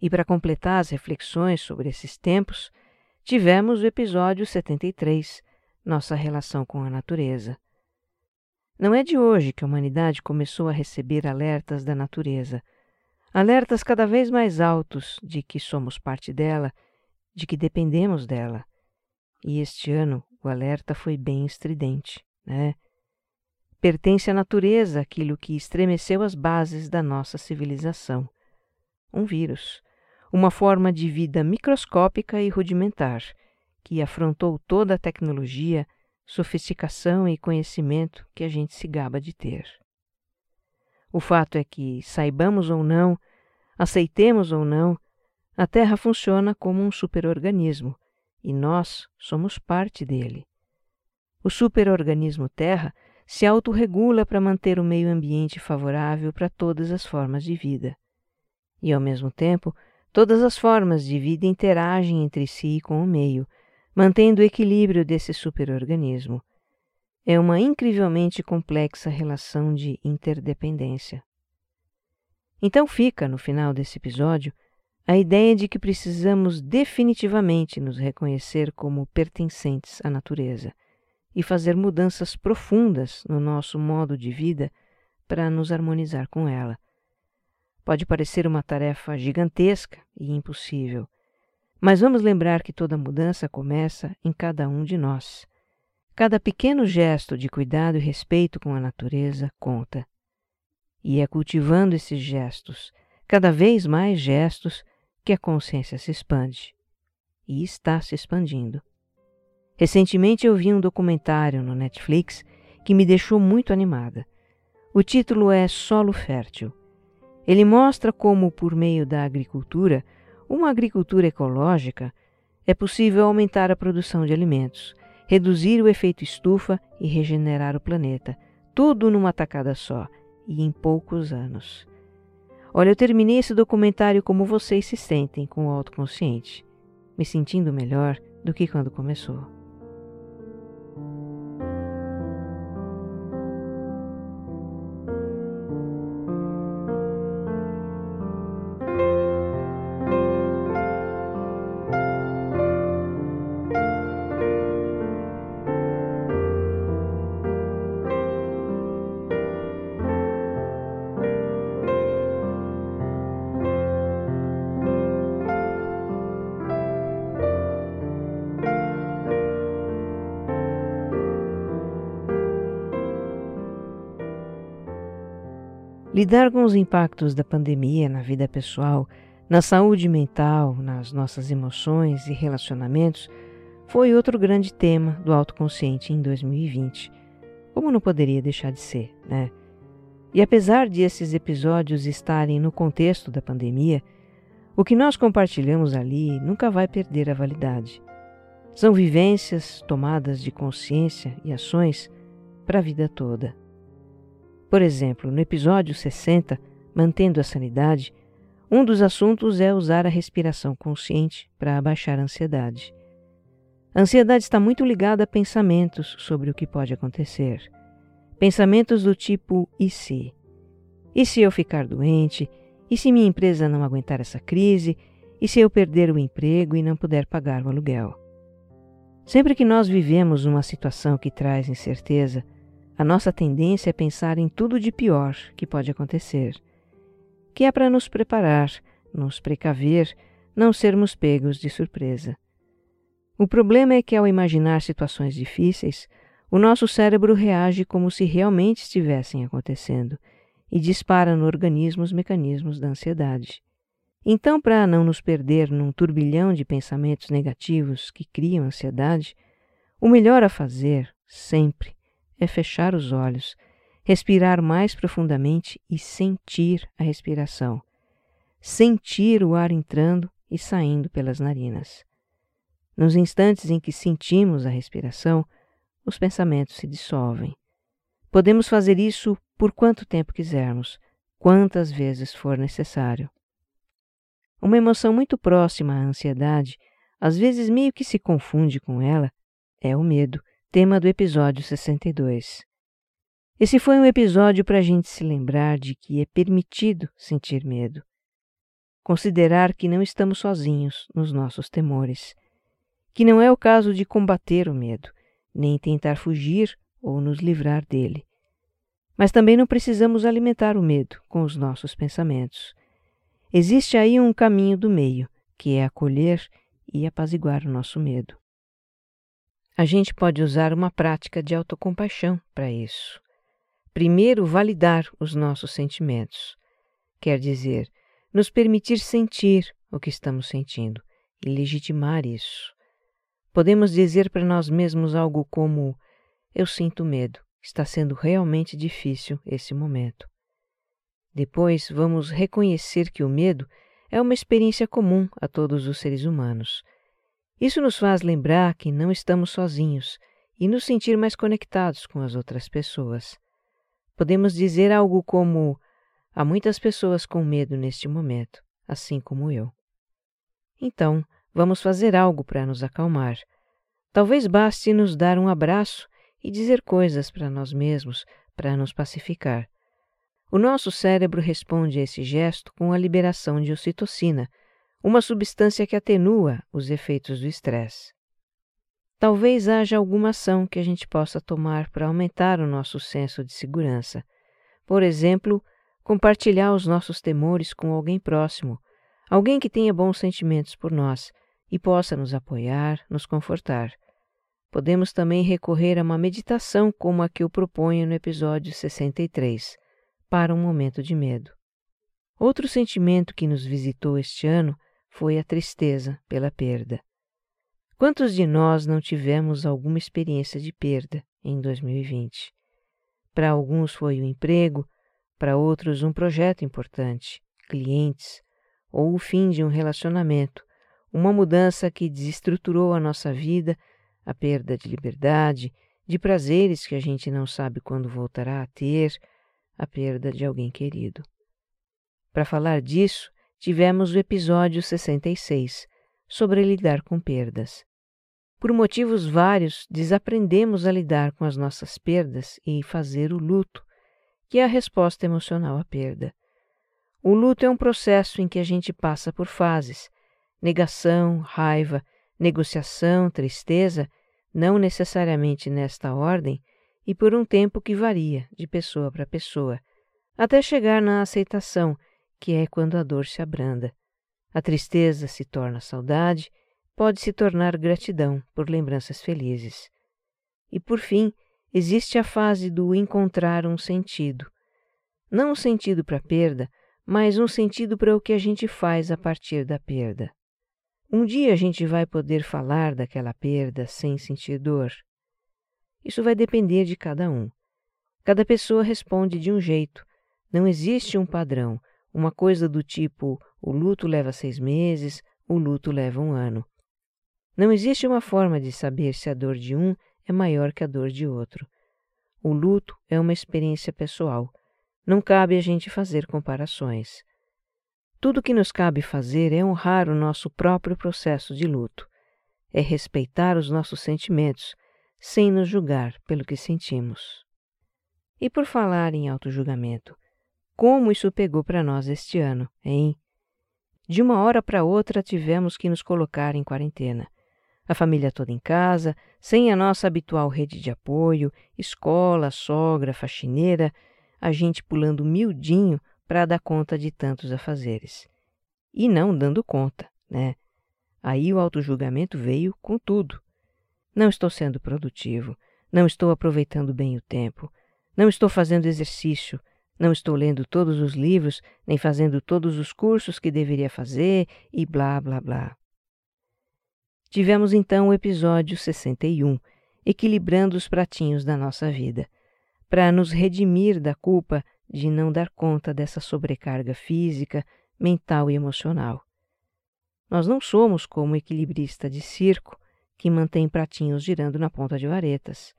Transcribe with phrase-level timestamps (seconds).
[0.00, 2.70] E para completar as reflexões sobre esses tempos,
[3.24, 5.42] tivemos o episódio 73,
[5.84, 7.56] Nossa Relação com a Natureza.
[8.78, 12.62] Não é de hoje que a humanidade começou a receber alertas da natureza,
[13.32, 16.72] alertas cada vez mais altos de que somos parte dela,
[17.34, 18.64] de que dependemos dela.
[19.44, 22.74] E este ano o alerta foi bem estridente, né?
[23.80, 28.28] Pertence à natureza aquilo que estremeceu as bases da nossa civilização.
[29.12, 29.82] Um vírus,
[30.32, 33.22] uma forma de vida microscópica e rudimentar,
[33.82, 35.86] que afrontou toda a tecnologia,
[36.24, 39.64] sofisticação e conhecimento que a gente se gaba de ter.
[41.12, 43.18] O fato é que, saibamos ou não,
[43.76, 44.96] aceitemos ou não,
[45.56, 47.96] a Terra funciona como um superorganismo
[48.42, 50.46] e nós somos parte dele.
[51.42, 52.94] O superorganismo Terra
[53.26, 57.96] se autorregula para manter o meio ambiente favorável para todas as formas de vida.
[58.82, 59.74] E, ao mesmo tempo,
[60.12, 63.46] Todas as formas de vida interagem entre si e com o meio,
[63.94, 66.42] mantendo o equilíbrio desse superorganismo.
[67.24, 71.22] É uma incrivelmente complexa relação de interdependência.
[72.60, 74.52] Então fica, no final desse episódio,
[75.06, 80.74] a ideia de que precisamos definitivamente nos reconhecer como pertencentes à natureza
[81.34, 84.72] e fazer mudanças profundas no nosso modo de vida
[85.28, 86.76] para nos harmonizar com ela
[87.84, 91.08] Pode parecer uma tarefa gigantesca e impossível,
[91.80, 95.46] mas vamos lembrar que toda mudança começa em cada um de nós.
[96.14, 100.06] Cada pequeno gesto de cuidado e respeito com a natureza conta.
[101.02, 102.92] E é cultivando esses gestos,
[103.26, 104.84] cada vez mais gestos,
[105.24, 106.74] que a consciência se expande.
[107.48, 108.82] E está se expandindo.
[109.78, 112.44] Recentemente eu vi um documentário no Netflix
[112.84, 114.26] que me deixou muito animada.
[114.92, 116.74] O título é Solo Fértil
[117.46, 120.04] ele mostra como, por meio da agricultura,
[120.48, 122.12] uma agricultura ecológica,
[122.66, 124.94] é possível aumentar a produção de alimentos,
[125.26, 128.36] reduzir o efeito estufa e regenerar o planeta,
[128.74, 130.06] tudo numa tacada só
[130.46, 131.86] e em poucos anos.
[132.72, 136.64] Olha, eu terminei esse documentário como vocês se sentem com o autoconsciente,
[137.18, 139.59] me sentindo melhor do que quando começou.
[176.20, 179.08] Lidar com os impactos da pandemia na vida pessoal,
[179.48, 183.30] na saúde mental, nas nossas emoções e relacionamentos
[183.86, 187.10] foi outro grande tema do autoconsciente em 2020.
[187.72, 189.50] Como não poderia deixar de ser, né?
[190.34, 194.02] E apesar de esses episódios estarem no contexto da pandemia,
[194.76, 198.02] o que nós compartilhamos ali nunca vai perder a validade.
[198.74, 202.10] São vivências tomadas de consciência e ações
[202.66, 203.54] para a vida toda.
[204.70, 206.56] Por exemplo, no episódio 60,
[206.94, 208.14] Mantendo a Sanidade,
[208.70, 212.94] um dos assuntos é usar a respiração consciente para abaixar a ansiedade.
[213.92, 217.68] A ansiedade está muito ligada a pensamentos sobre o que pode acontecer.
[218.38, 220.32] Pensamentos do tipo: e se?
[221.12, 222.48] E se eu ficar doente?
[222.88, 224.96] E se minha empresa não aguentar essa crise?
[225.40, 228.14] E se eu perder o emprego e não puder pagar o aluguel?
[229.26, 232.44] Sempre que nós vivemos uma situação que traz incerteza,
[233.00, 236.54] a nossa tendência é pensar em tudo de pior que pode acontecer,
[237.54, 238.70] que é para nos preparar,
[239.10, 240.14] nos precaver,
[240.54, 242.36] não sermos pegos de surpresa.
[243.38, 246.06] O problema é que, ao imaginar situações difíceis,
[246.50, 250.18] o nosso cérebro reage como se realmente estivessem acontecendo
[250.70, 253.62] e dispara no organismo os mecanismos da ansiedade.
[254.26, 259.34] Então, para não nos perder num turbilhão de pensamentos negativos que criam ansiedade,
[259.98, 261.98] o melhor a fazer, sempre,
[262.40, 263.54] é fechar os olhos,
[264.02, 267.80] respirar mais profundamente e sentir a respiração.
[268.60, 272.04] Sentir o ar entrando e saindo pelas narinas.
[272.96, 275.44] Nos instantes em que sentimos a respiração,
[276.04, 277.54] os pensamentos se dissolvem.
[278.30, 280.98] Podemos fazer isso por quanto tempo quisermos,
[281.38, 283.30] quantas vezes for necessário.
[284.60, 286.76] Uma emoção muito próxima à ansiedade,
[287.20, 289.30] às vezes meio que se confunde com ela,
[289.80, 292.64] é o medo, tema do episódio 62.
[293.58, 298.00] Esse foi um episódio para a gente se lembrar de que é permitido sentir medo.
[299.02, 302.36] Considerar que não estamos sozinhos nos nossos temores.
[303.12, 305.10] Que não é o caso de combater o medo,
[305.52, 308.24] nem tentar fugir ou nos livrar dele.
[309.16, 312.76] Mas também não precisamos alimentar o medo com os nossos pensamentos.
[313.52, 316.46] Existe aí um caminho do meio, que é acolher
[316.94, 318.39] e apaziguar o nosso medo.
[319.80, 323.18] A gente pode usar uma prática de autocompaixão para isso.
[323.94, 326.54] Primeiro, validar os nossos sentimentos.
[327.18, 327.88] Quer dizer,
[328.30, 331.00] nos permitir sentir o que estamos sentindo
[331.42, 332.74] e legitimar isso.
[333.54, 335.96] Podemos dizer para nós mesmos algo como:
[336.54, 340.28] Eu sinto medo, está sendo realmente difícil esse momento.
[341.32, 343.66] Depois, vamos reconhecer que o medo
[344.10, 346.82] é uma experiência comum a todos os seres humanos.
[347.60, 350.18] Isso nos faz lembrar que não estamos sozinhos
[350.58, 353.38] e nos sentir mais conectados com as outras pessoas.
[354.16, 355.78] Podemos dizer algo como:
[356.34, 359.70] Há muitas pessoas com medo neste momento, assim como eu.
[360.80, 363.36] Então, vamos fazer algo para nos acalmar.
[364.12, 366.08] Talvez baste nos dar um abraço
[366.42, 368.24] e dizer coisas para nós mesmos
[368.56, 369.68] para nos pacificar.
[370.50, 374.48] O nosso cérebro responde a esse gesto com a liberação de ocitocina,
[375.02, 378.12] uma substância que atenua os efeitos do estresse.
[379.18, 383.52] Talvez haja alguma ação que a gente possa tomar para aumentar o nosso senso de
[383.52, 384.24] segurança.
[384.86, 385.62] Por exemplo,
[386.02, 388.78] compartilhar os nossos temores com alguém próximo,
[389.28, 391.30] alguém que tenha bons sentimentos por nós
[391.70, 393.92] e possa nos apoiar, nos confortar.
[394.70, 399.76] Podemos também recorrer a uma meditação como a que eu proponho no episódio 63
[400.28, 401.50] para um momento de medo.
[402.38, 404.74] Outro sentimento que nos visitou este ano
[405.10, 407.00] foi a tristeza pela perda.
[407.98, 412.52] Quantos de nós não tivemos alguma experiência de perda em 2020?
[413.34, 414.88] Para alguns foi o emprego,
[415.38, 418.40] para outros um projeto importante, clientes,
[418.90, 420.64] ou o fim de um relacionamento,
[421.12, 423.76] uma mudança que desestruturou a nossa vida,
[424.24, 425.72] a perda de liberdade,
[426.06, 429.12] de prazeres que a gente não sabe quando voltará a ter,
[429.76, 431.22] a perda de alguém querido.
[432.32, 435.86] Para falar disso, tivemos o episódio 66,
[436.26, 437.84] sobre lidar com perdas.
[438.58, 443.84] Por motivos vários, desaprendemos a lidar com as nossas perdas e fazer o luto,
[444.48, 446.34] que é a resposta emocional à perda.
[447.22, 450.08] O luto é um processo em que a gente passa por fases:
[450.62, 452.02] negação, raiva,
[452.38, 454.08] negociação, tristeza,
[454.54, 456.62] não necessariamente nesta ordem,
[457.06, 459.78] e por um tempo que varia de pessoa para pessoa,
[460.36, 461.94] até chegar na aceitação,
[462.40, 463.94] que é quando a dor se abranda.
[464.52, 466.50] A tristeza se torna saudade,
[466.96, 469.88] pode se tornar gratidão por lembranças felizes.
[470.72, 471.32] E por fim,
[471.72, 474.50] existe a fase do encontrar um sentido.
[475.30, 476.68] Não um sentido para a perda,
[477.06, 480.32] mas um sentido para o que a gente faz a partir da perda.
[481.12, 484.92] Um dia a gente vai poder falar daquela perda sem sentir dor.
[486.04, 487.50] Isso vai depender de cada um.
[488.22, 490.04] Cada pessoa responde de um jeito.
[490.52, 491.80] Não existe um padrão,
[492.12, 496.64] uma coisa do tipo o luto leva seis meses, o luto leva um ano.
[497.56, 499.94] Não existe uma forma de saber se a dor de um
[500.26, 501.66] é maior que a dor de outro.
[502.42, 504.50] O luto é uma experiência pessoal.
[505.06, 507.22] Não cabe a gente fazer comparações.
[508.20, 512.06] Tudo o que nos cabe fazer é honrar o nosso próprio processo de luto,
[512.72, 514.74] é respeitar os nossos sentimentos,
[515.18, 517.44] sem nos julgar pelo que sentimos.
[518.40, 520.14] E por falar em autojulgamento,
[520.80, 523.14] como isso pegou para nós este ano, hein?
[524.08, 527.28] De uma hora para outra tivemos que nos colocar em quarentena.
[527.86, 533.92] A família toda em casa, sem a nossa habitual rede de apoio, escola, sogra, faxineira,
[534.40, 538.26] a gente pulando miudinho para dar conta de tantos afazeres.
[538.94, 540.54] e não dando conta, né?
[541.22, 543.38] Aí o autojulgamento veio com tudo.
[544.16, 545.54] Não estou sendo produtivo,
[545.92, 547.70] não estou aproveitando bem o tempo,
[548.16, 549.60] não estou fazendo exercício,
[550.00, 554.86] não estou lendo todos os livros, nem fazendo todos os cursos que deveria fazer e
[554.86, 555.76] blá blá blá.
[557.28, 559.58] Tivemos então o episódio 61,
[560.04, 562.26] equilibrando os pratinhos da nossa vida,
[562.88, 567.62] para nos redimir da culpa de não dar conta dessa sobrecarga física,
[567.98, 569.22] mental e emocional.
[570.30, 572.80] Nós não somos como equilibrista de circo
[573.18, 575.74] que mantém pratinhos girando na ponta de varetas.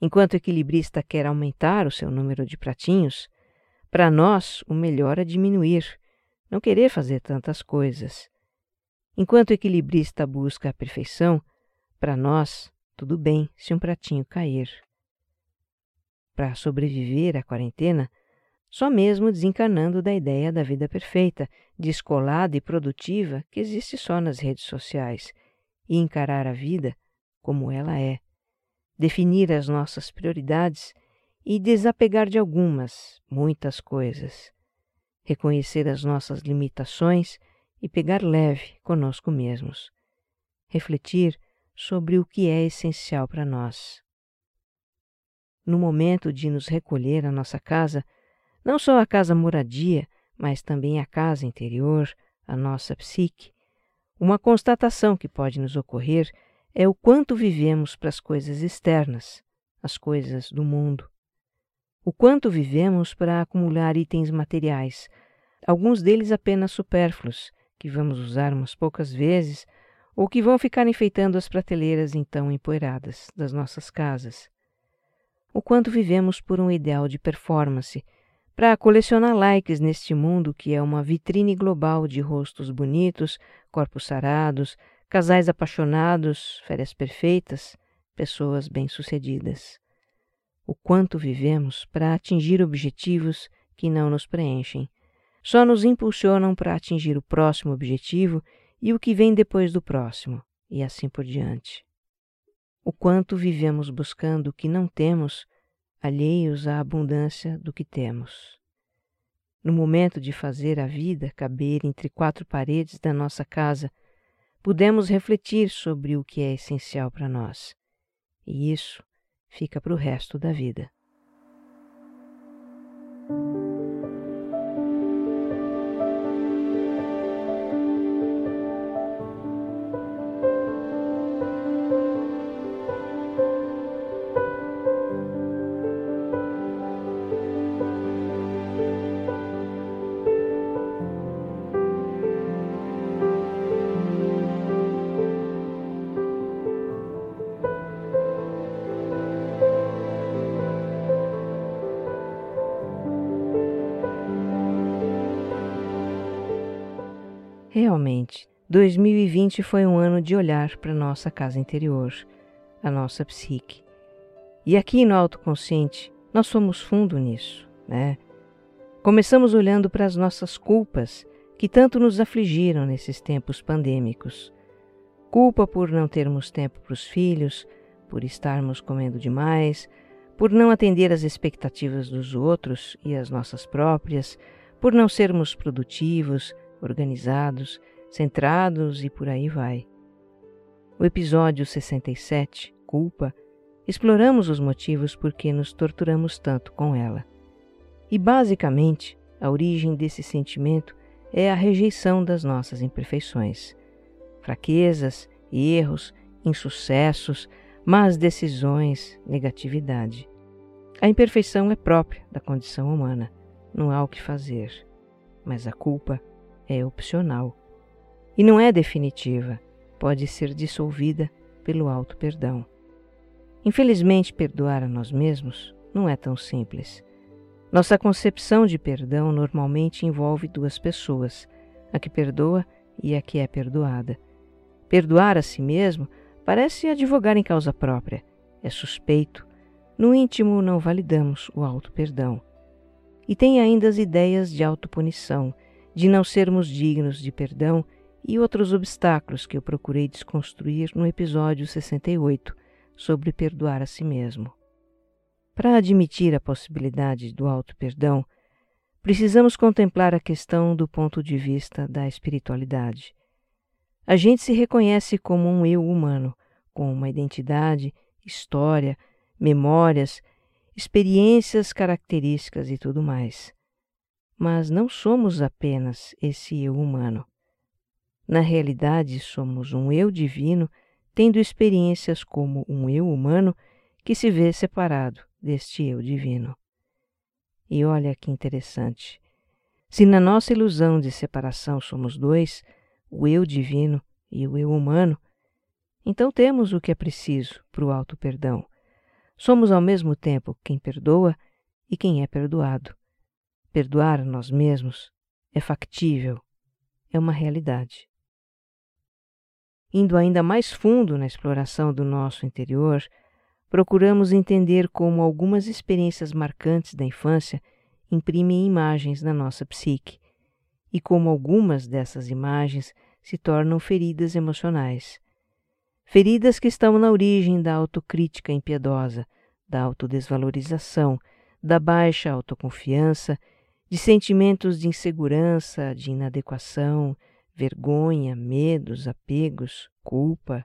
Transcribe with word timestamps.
Enquanto 0.00 0.34
o 0.34 0.36
equilibrista 0.36 1.02
quer 1.02 1.26
aumentar 1.26 1.86
o 1.86 1.90
seu 1.90 2.10
número 2.10 2.44
de 2.44 2.56
pratinhos, 2.56 3.28
para 3.90 4.10
nós 4.10 4.62
o 4.66 4.74
melhor 4.74 5.18
é 5.18 5.24
diminuir, 5.24 5.98
não 6.50 6.60
querer 6.60 6.90
fazer 6.90 7.20
tantas 7.20 7.62
coisas. 7.62 8.28
Enquanto 9.16 9.50
o 9.50 9.54
equilibrista 9.54 10.26
busca 10.26 10.68
a 10.68 10.74
perfeição, 10.74 11.40
para 11.98 12.16
nós 12.16 12.70
tudo 12.96 13.16
bem 13.16 13.48
se 13.56 13.72
um 13.74 13.78
pratinho 13.78 14.24
cair. 14.24 14.70
Para 16.34 16.54
sobreviver 16.54 17.36
à 17.36 17.42
quarentena, 17.42 18.10
só 18.68 18.90
mesmo 18.90 19.32
desencarnando 19.32 20.02
da 20.02 20.12
ideia 20.12 20.52
da 20.52 20.62
vida 20.62 20.88
perfeita, 20.88 21.48
descolada 21.78 22.56
e 22.56 22.60
produtiva 22.60 23.44
que 23.50 23.60
existe 23.60 23.96
só 23.96 24.20
nas 24.20 24.38
redes 24.38 24.64
sociais, 24.64 25.32
e 25.88 25.96
encarar 25.96 26.46
a 26.46 26.52
vida 26.52 26.94
como 27.40 27.70
ela 27.70 27.98
é, 27.98 28.18
definir 28.98 29.52
as 29.52 29.68
nossas 29.68 30.10
prioridades 30.10 30.94
e 31.44 31.58
desapegar 31.58 32.28
de 32.28 32.38
algumas, 32.38 33.20
muitas 33.30 33.80
coisas, 33.80 34.50
reconhecer 35.24 35.86
as 35.88 36.02
nossas 36.02 36.40
limitações 36.40 37.38
e 37.80 37.88
pegar 37.88 38.22
leve 38.22 38.78
conosco 38.82 39.30
mesmos, 39.30 39.90
refletir 40.68 41.38
sobre 41.74 42.18
o 42.18 42.24
que 42.24 42.48
é 42.48 42.64
essencial 42.64 43.28
para 43.28 43.44
nós. 43.44 44.02
No 45.64 45.78
momento 45.78 46.32
de 46.32 46.48
nos 46.48 46.68
recolher 46.68 47.26
à 47.26 47.32
nossa 47.32 47.60
casa, 47.60 48.04
não 48.64 48.78
só 48.78 48.98
a 48.98 49.06
casa 49.06 49.34
moradia, 49.34 50.08
mas 50.36 50.62
também 50.62 51.00
a 51.00 51.06
casa 51.06 51.46
interior, 51.46 52.08
a 52.46 52.56
nossa 52.56 52.96
psique, 52.96 53.52
uma 54.18 54.38
constatação 54.38 55.16
que 55.16 55.28
pode 55.28 55.60
nos 55.60 55.76
ocorrer 55.76 56.30
é 56.78 56.86
o 56.86 56.92
quanto 56.92 57.34
vivemos 57.34 57.96
para 57.96 58.10
as 58.10 58.20
coisas 58.20 58.60
externas, 58.60 59.42
as 59.82 59.96
coisas 59.96 60.52
do 60.52 60.62
mundo. 60.62 61.08
O 62.04 62.12
quanto 62.12 62.50
vivemos 62.50 63.14
para 63.14 63.40
acumular 63.40 63.96
itens 63.96 64.30
materiais, 64.30 65.08
alguns 65.66 66.02
deles 66.02 66.30
apenas 66.30 66.72
supérfluos, 66.72 67.50
que 67.78 67.88
vamos 67.88 68.18
usar 68.18 68.52
umas 68.52 68.74
poucas 68.74 69.10
vezes 69.10 69.66
ou 70.14 70.28
que 70.28 70.42
vão 70.42 70.58
ficar 70.58 70.86
enfeitando 70.86 71.38
as 71.38 71.48
prateleiras 71.48 72.14
então 72.14 72.52
empoeiradas 72.52 73.28
das 73.34 73.54
nossas 73.54 73.88
casas. 73.88 74.50
O 75.54 75.62
quanto 75.62 75.90
vivemos 75.90 76.42
por 76.42 76.60
um 76.60 76.70
ideal 76.70 77.08
de 77.08 77.18
performance, 77.18 78.04
para 78.54 78.76
colecionar 78.76 79.34
likes 79.34 79.80
neste 79.80 80.14
mundo 80.14 80.52
que 80.52 80.74
é 80.74 80.82
uma 80.82 81.02
vitrine 81.02 81.54
global 81.54 82.06
de 82.06 82.20
rostos 82.20 82.70
bonitos, 82.70 83.38
corpos 83.70 84.04
sarados, 84.04 84.76
casais 85.08 85.48
apaixonados, 85.48 86.60
férias 86.66 86.92
perfeitas, 86.92 87.76
pessoas 88.14 88.68
bem-sucedidas. 88.68 89.78
O 90.66 90.74
quanto 90.74 91.18
vivemos 91.18 91.84
para 91.86 92.14
atingir 92.14 92.60
objetivos 92.62 93.48
que 93.76 93.88
não 93.88 94.10
nos 94.10 94.26
preenchem, 94.26 94.88
só 95.42 95.64
nos 95.64 95.84
impulsionam 95.84 96.54
para 96.54 96.74
atingir 96.74 97.16
o 97.16 97.22
próximo 97.22 97.72
objetivo 97.72 98.42
e 98.82 98.92
o 98.92 98.98
que 98.98 99.14
vem 99.14 99.32
depois 99.32 99.72
do 99.72 99.80
próximo, 99.80 100.42
e 100.68 100.82
assim 100.82 101.08
por 101.08 101.24
diante. 101.24 101.84
O 102.84 102.92
quanto 102.92 103.36
vivemos 103.36 103.90
buscando 103.90 104.48
o 104.48 104.52
que 104.52 104.68
não 104.68 104.88
temos, 104.88 105.46
alheios 106.02 106.66
à 106.66 106.80
abundância 106.80 107.58
do 107.58 107.72
que 107.72 107.84
temos. 107.84 108.58
No 109.62 109.72
momento 109.72 110.20
de 110.20 110.32
fazer 110.32 110.78
a 110.78 110.86
vida 110.86 111.32
caber 111.34 111.84
entre 111.84 112.08
quatro 112.08 112.44
paredes 112.44 112.98
da 112.98 113.12
nossa 113.12 113.44
casa, 113.44 113.90
pudemos 114.66 115.08
refletir 115.08 115.70
sobre 115.70 116.16
o 116.16 116.24
que 116.24 116.42
é 116.42 116.54
essencial 116.54 117.08
para 117.08 117.28
nós, 117.28 117.76
e 118.44 118.72
isso 118.72 119.00
fica 119.48 119.80
para 119.80 119.92
o 119.92 119.96
resto 119.96 120.40
da 120.40 120.50
vida. 120.50 120.90
2020 158.68 159.62
foi 159.62 159.86
um 159.86 159.96
ano 159.96 160.20
de 160.20 160.34
olhar 160.34 160.76
para 160.78 160.92
nossa 160.92 161.30
casa 161.30 161.56
interior, 161.56 162.12
a 162.82 162.90
nossa 162.90 163.24
psique. 163.24 163.84
E 164.64 164.76
aqui 164.76 165.04
no 165.04 165.14
autoconsciente, 165.14 166.12
nós 166.34 166.48
somos 166.48 166.80
fundo 166.80 167.16
nisso, 167.16 167.68
né? 167.86 168.18
Começamos 169.04 169.54
olhando 169.54 169.88
para 169.88 170.04
as 170.04 170.16
nossas 170.16 170.58
culpas 170.58 171.24
que 171.56 171.68
tanto 171.68 172.00
nos 172.00 172.18
afligiram 172.18 172.84
nesses 172.84 173.20
tempos 173.20 173.62
pandêmicos. 173.62 174.52
Culpa 175.30 175.64
por 175.64 175.92
não 175.92 176.08
termos 176.08 176.50
tempo 176.50 176.80
para 176.80 176.92
os 176.92 177.06
filhos, 177.06 177.64
por 178.08 178.24
estarmos 178.24 178.80
comendo 178.80 179.16
demais, 179.16 179.88
por 180.36 180.50
não 180.50 180.72
atender 180.72 181.12
às 181.12 181.22
expectativas 181.22 182.10
dos 182.10 182.34
outros 182.34 182.96
e 183.04 183.14
as 183.14 183.30
nossas 183.30 183.64
próprias, 183.64 184.36
por 184.80 184.92
não 184.92 185.08
sermos 185.08 185.54
produtivos, 185.54 186.52
organizados, 186.82 187.80
centrados 188.10 189.04
e 189.04 189.10
por 189.10 189.28
aí 189.28 189.48
vai. 189.48 189.86
O 190.98 191.04
episódio 191.04 191.66
67, 191.66 192.74
Culpa, 192.86 193.34
exploramos 193.86 194.48
os 194.48 194.58
motivos 194.58 195.14
por 195.14 195.32
que 195.32 195.52
nos 195.52 195.72
torturamos 195.72 196.38
tanto 196.38 196.72
com 196.72 196.94
ela. 196.94 197.24
E 198.10 198.18
basicamente, 198.18 199.18
a 199.40 199.50
origem 199.50 199.94
desse 199.94 200.22
sentimento 200.22 200.96
é 201.32 201.50
a 201.50 201.54
rejeição 201.54 202.24
das 202.24 202.44
nossas 202.44 202.80
imperfeições, 202.80 203.76
fraquezas, 204.40 205.28
erros, 205.52 206.14
insucessos, 206.44 207.48
más 207.84 208.16
decisões, 208.16 209.20
negatividade. 209.26 210.28
A 211.00 211.08
imperfeição 211.08 211.70
é 211.70 211.76
própria 211.76 212.24
da 212.32 212.40
condição 212.40 212.92
humana, 212.92 213.30
não 213.74 213.90
há 213.90 214.02
o 214.02 214.08
que 214.08 214.22
fazer. 214.22 214.86
Mas 215.44 215.66
a 215.66 215.72
culpa 215.72 216.20
é 216.66 216.84
opcional 216.84 217.65
e 218.36 218.44
não 218.44 218.60
é 218.60 218.70
definitiva, 218.70 219.58
pode 219.98 220.26
ser 220.26 220.54
dissolvida 220.54 221.30
pelo 221.64 221.88
alto 221.88 222.16
perdão. 222.16 222.64
Infelizmente, 223.64 224.32
perdoar 224.32 224.82
a 224.82 224.88
nós 224.88 225.10
mesmos 225.10 225.74
não 225.92 226.08
é 226.08 226.14
tão 226.16 226.36
simples. 226.36 227.02
Nossa 227.72 227.98
concepção 227.98 228.66
de 228.66 228.78
perdão 228.78 229.32
normalmente 229.32 230.06
envolve 230.06 230.46
duas 230.46 230.78
pessoas, 230.78 231.48
a 231.92 231.98
que 231.98 232.08
perdoa 232.08 232.64
e 233.02 233.14
a 233.14 233.22
que 233.22 233.38
é 233.38 233.46
perdoada. 233.46 234.16
Perdoar 234.88 235.36
a 235.36 235.42
si 235.42 235.60
mesmo 235.60 236.08
parece 236.44 236.88
advogar 236.88 237.36
em 237.36 237.42
causa 237.42 237.72
própria, 237.72 238.22
é 238.62 238.70
suspeito. 238.70 239.46
No 239.98 240.14
íntimo, 240.14 240.62
não 240.62 240.78
validamos 240.78 241.50
o 241.54 241.64
auto-perdão. 241.64 242.40
E 243.26 243.34
tem 243.34 243.60
ainda 243.60 243.88
as 243.88 243.98
ideias 243.98 244.52
de 244.52 244.62
autopunição 244.62 245.52
de 245.94 246.08
não 246.08 246.22
sermos 246.22 246.68
dignos 246.68 247.18
de 247.18 247.32
perdão 247.32 247.84
e 248.26 248.40
outros 248.40 248.72
obstáculos 248.72 249.46
que 249.46 249.56
eu 249.56 249.62
procurei 249.62 250.08
desconstruir 250.08 250.90
no 250.96 251.06
episódio 251.06 251.64
68 251.64 252.56
sobre 252.96 253.32
perdoar 253.32 253.82
a 253.82 253.86
si 253.86 254.02
mesmo. 254.02 254.52
Para 255.54 255.76
admitir 255.76 256.34
a 256.34 256.40
possibilidade 256.40 257.32
do 257.32 257.46
auto-perdão, 257.46 258.24
precisamos 259.00 259.56
contemplar 259.56 260.12
a 260.12 260.18
questão 260.18 260.74
do 260.74 260.88
ponto 260.88 261.22
de 261.22 261.38
vista 261.38 261.86
da 261.86 262.08
espiritualidade. 262.08 263.14
A 264.04 264.16
gente 264.16 264.42
se 264.42 264.52
reconhece 264.52 265.16
como 265.18 265.48
um 265.48 265.64
eu 265.64 265.86
humano, 265.86 266.34
com 266.74 266.92
uma 266.92 267.08
identidade, 267.08 267.94
história, 268.24 268.98
memórias, 269.38 270.20
experiências, 270.76 271.72
características 271.72 272.70
e 272.70 272.76
tudo 272.76 273.02
mais. 273.02 273.54
Mas 274.36 274.68
não 274.68 274.88
somos 274.88 275.40
apenas 275.40 276.14
esse 276.20 276.62
eu 276.62 276.74
humano. 276.74 277.24
Na 278.28 278.40
realidade, 278.40 279.20
somos 279.20 279.72
um 279.72 279.92
eu 279.92 280.10
divino 280.10 280.68
tendo 281.14 281.38
experiências 281.38 282.24
como 282.24 282.66
um 282.68 282.90
eu 282.90 283.08
humano 283.08 283.56
que 284.04 284.14
se 284.14 284.30
vê 284.30 284.52
separado 284.52 285.20
deste 285.40 285.84
eu 285.84 286.02
divino. 286.02 286.56
E 287.70 287.84
olha 287.84 288.16
que 288.16 288.30
interessante. 288.30 289.20
Se 289.88 290.04
na 290.04 290.18
nossa 290.18 290.52
ilusão 290.52 291.00
de 291.00 291.10
separação 291.12 291.80
somos 291.80 292.18
dois, 292.18 292.64
o 293.08 293.28
eu 293.28 293.46
divino 293.46 294.02
e 294.30 294.46
o 294.46 294.58
eu 294.58 294.72
humano, 294.72 295.16
então 296.04 296.30
temos 296.32 296.72
o 296.72 296.80
que 296.80 296.90
é 296.90 296.94
preciso 296.94 297.64
para 297.70 297.84
o 297.84 297.90
alto 297.90 298.16
perdão. 298.16 298.66
Somos 299.36 299.70
ao 299.70 299.80
mesmo 299.80 300.16
tempo 300.16 300.58
quem 300.64 300.78
perdoa 300.78 301.36
e 301.88 301.96
quem 301.96 302.22
é 302.22 302.26
perdoado. 302.26 302.94
Perdoar 303.72 304.20
a 304.20 304.24
nós 304.24 304.50
mesmos 304.50 305.12
é 305.54 305.60
factível, 305.60 306.40
é 307.12 307.18
uma 307.18 307.32
realidade 307.32 308.08
indo 309.92 310.16
ainda 310.16 310.42
mais 310.42 310.72
fundo 310.72 311.16
na 311.16 311.26
exploração 311.26 311.92
do 311.92 312.04
nosso 312.04 312.44
interior, 312.44 313.02
procuramos 313.68 314.32
entender 314.32 314.88
como 314.88 315.22
algumas 315.22 315.66
experiências 315.66 316.32
marcantes 316.32 316.94
da 316.94 317.04
infância 317.04 317.60
imprimem 318.10 318.66
imagens 318.66 319.22
na 319.22 319.34
nossa 319.34 319.66
psique 319.66 320.18
e 320.92 321.00
como 321.00 321.28
algumas 321.28 321.86
dessas 321.86 322.30
imagens 322.30 322.94
se 323.22 323.36
tornam 323.36 323.78
feridas 323.80 324.36
emocionais. 324.36 325.20
Feridas 326.04 326.60
que 326.60 326.68
estão 326.68 326.98
na 326.98 327.10
origem 327.10 327.60
da 327.60 327.74
autocrítica 327.74 328.52
impiedosa, 328.52 329.26
da 329.68 329.82
autodesvalorização, 329.82 331.18
da 331.60 331.80
baixa 331.80 332.30
autoconfiança, 332.30 333.36
de 333.90 333.98
sentimentos 333.98 334.78
de 334.78 334.88
insegurança, 334.88 335.94
de 335.94 336.12
inadequação, 336.12 337.16
vergonha, 337.56 338.36
medos, 338.36 339.08
apegos, 339.08 339.88
culpa. 340.04 340.64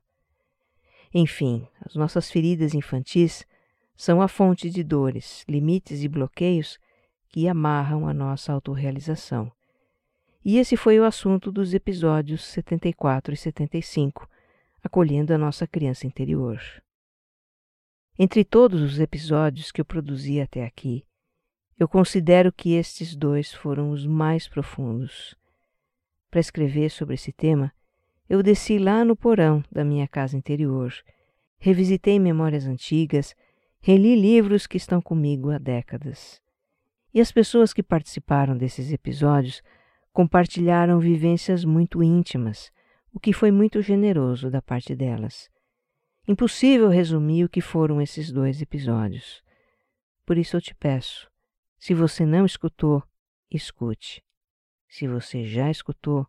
Enfim, 1.13 1.67
as 1.85 1.95
nossas 1.95 2.29
feridas 2.29 2.73
infantis 2.73 3.45
são 3.95 4.21
a 4.21 4.27
fonte 4.27 4.69
de 4.69 4.83
dores, 4.83 5.45
limites 5.47 6.03
e 6.03 6.07
bloqueios 6.09 6.77
que 7.29 7.47
amarram 7.47 8.07
a 8.07 8.13
nossa 8.13 8.51
autorrealização. 8.51 9.51
E 10.43 10.57
esse 10.57 10.75
foi 10.75 10.99
o 10.99 11.05
assunto 11.05 11.51
dos 11.51 11.73
episódios 11.73 12.43
74 12.43 13.33
e 13.33 13.37
75, 13.37 14.27
acolhendo 14.83 15.33
a 15.33 15.37
nossa 15.37 15.65
criança 15.65 16.05
interior. 16.05 16.59
Entre 18.19 18.43
todos 18.43 18.81
os 18.81 18.99
episódios 18.99 19.71
que 19.71 19.79
eu 19.79 19.85
produzi 19.85 20.41
até 20.41 20.65
aqui, 20.65 21.05
eu 21.79 21.87
considero 21.87 22.51
que 22.51 22.73
estes 22.73 23.15
dois 23.15 23.53
foram 23.53 23.91
os 23.91 24.05
mais 24.05 24.47
profundos 24.47 25.39
para 26.31 26.39
escrever 26.39 26.89
sobre 26.89 27.15
esse 27.15 27.31
tema, 27.31 27.71
eu 28.29 28.41
desci 28.41 28.79
lá 28.79 29.03
no 29.03 29.15
porão 29.15 29.61
da 29.69 29.83
minha 29.83 30.07
casa 30.07 30.37
interior, 30.37 30.93
revisitei 31.59 32.17
memórias 32.17 32.65
antigas, 32.65 33.35
reli 33.81 34.15
livros 34.15 34.65
que 34.65 34.77
estão 34.77 35.01
comigo 35.01 35.51
há 35.51 35.57
décadas. 35.57 36.41
E 37.13 37.19
as 37.19 37.29
pessoas 37.29 37.73
que 37.73 37.83
participaram 37.83 38.57
desses 38.57 38.93
episódios 38.93 39.61
compartilharam 40.13 40.97
vivências 40.99 41.65
muito 41.65 42.01
íntimas, 42.01 42.71
o 43.13 43.19
que 43.19 43.33
foi 43.33 43.51
muito 43.51 43.81
generoso 43.81 44.49
da 44.49 44.61
parte 44.61 44.95
delas. 44.95 45.49
Impossível 46.25 46.87
resumir 46.87 47.43
o 47.43 47.49
que 47.49 47.59
foram 47.59 48.01
esses 48.01 48.31
dois 48.31 48.61
episódios. 48.61 49.43
Por 50.25 50.37
isso 50.37 50.55
eu 50.55 50.61
te 50.61 50.73
peço, 50.73 51.29
se 51.77 51.93
você 51.93 52.25
não 52.25 52.45
escutou, 52.45 53.03
escute. 53.51 54.23
Se 54.91 55.07
você 55.07 55.45
já 55.45 55.71
escutou, 55.71 56.27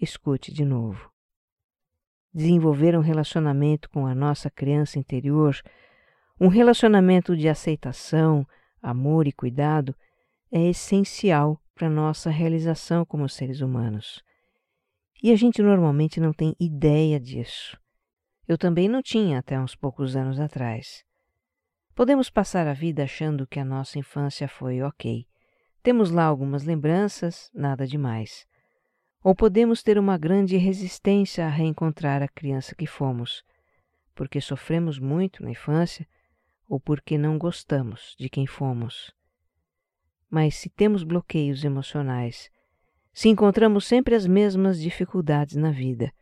escute 0.00 0.54
de 0.54 0.64
novo. 0.64 1.12
Desenvolver 2.32 2.96
um 2.96 3.02
relacionamento 3.02 3.90
com 3.90 4.06
a 4.06 4.14
nossa 4.14 4.48
criança 4.48 4.98
interior, 4.98 5.54
um 6.40 6.48
relacionamento 6.48 7.36
de 7.36 7.46
aceitação, 7.46 8.46
amor 8.80 9.26
e 9.26 9.32
cuidado, 9.32 9.94
é 10.50 10.66
essencial 10.70 11.62
para 11.74 11.90
nossa 11.90 12.30
realização 12.30 13.04
como 13.04 13.28
seres 13.28 13.60
humanos. 13.60 14.24
E 15.22 15.30
a 15.30 15.36
gente 15.36 15.60
normalmente 15.60 16.18
não 16.20 16.32
tem 16.32 16.56
ideia 16.58 17.20
disso. 17.20 17.78
Eu 18.48 18.56
também 18.56 18.88
não 18.88 19.02
tinha 19.02 19.40
até 19.40 19.60
uns 19.60 19.76
poucos 19.76 20.16
anos 20.16 20.40
atrás. 20.40 21.04
Podemos 21.94 22.30
passar 22.30 22.66
a 22.66 22.72
vida 22.72 23.04
achando 23.04 23.46
que 23.46 23.60
a 23.60 23.64
nossa 23.64 23.98
infância 23.98 24.48
foi 24.48 24.80
ok, 24.80 25.26
temos 25.82 26.10
lá 26.10 26.24
algumas 26.24 26.64
lembranças, 26.64 27.50
nada 27.54 27.86
demais. 27.86 28.46
Ou 29.22 29.34
podemos 29.34 29.82
ter 29.82 29.98
uma 29.98 30.16
grande 30.16 30.56
resistência 30.56 31.46
a 31.46 31.48
reencontrar 31.48 32.22
a 32.22 32.28
criança 32.28 32.74
que 32.74 32.86
fomos, 32.86 33.42
porque 34.14 34.40
sofremos 34.40 34.98
muito 34.98 35.42
na 35.42 35.50
infância 35.50 36.06
ou 36.68 36.78
porque 36.78 37.18
não 37.18 37.36
gostamos 37.36 38.14
de 38.18 38.28
quem 38.28 38.46
fomos. 38.46 39.12
Mas 40.30 40.54
se 40.54 40.70
temos 40.70 41.02
bloqueios 41.02 41.64
emocionais, 41.64 42.50
se 43.12 43.28
encontramos 43.28 43.86
sempre 43.86 44.14
as 44.14 44.26
mesmas 44.26 44.80
dificuldades 44.80 45.56
na 45.56 45.70
vida, 45.70 46.12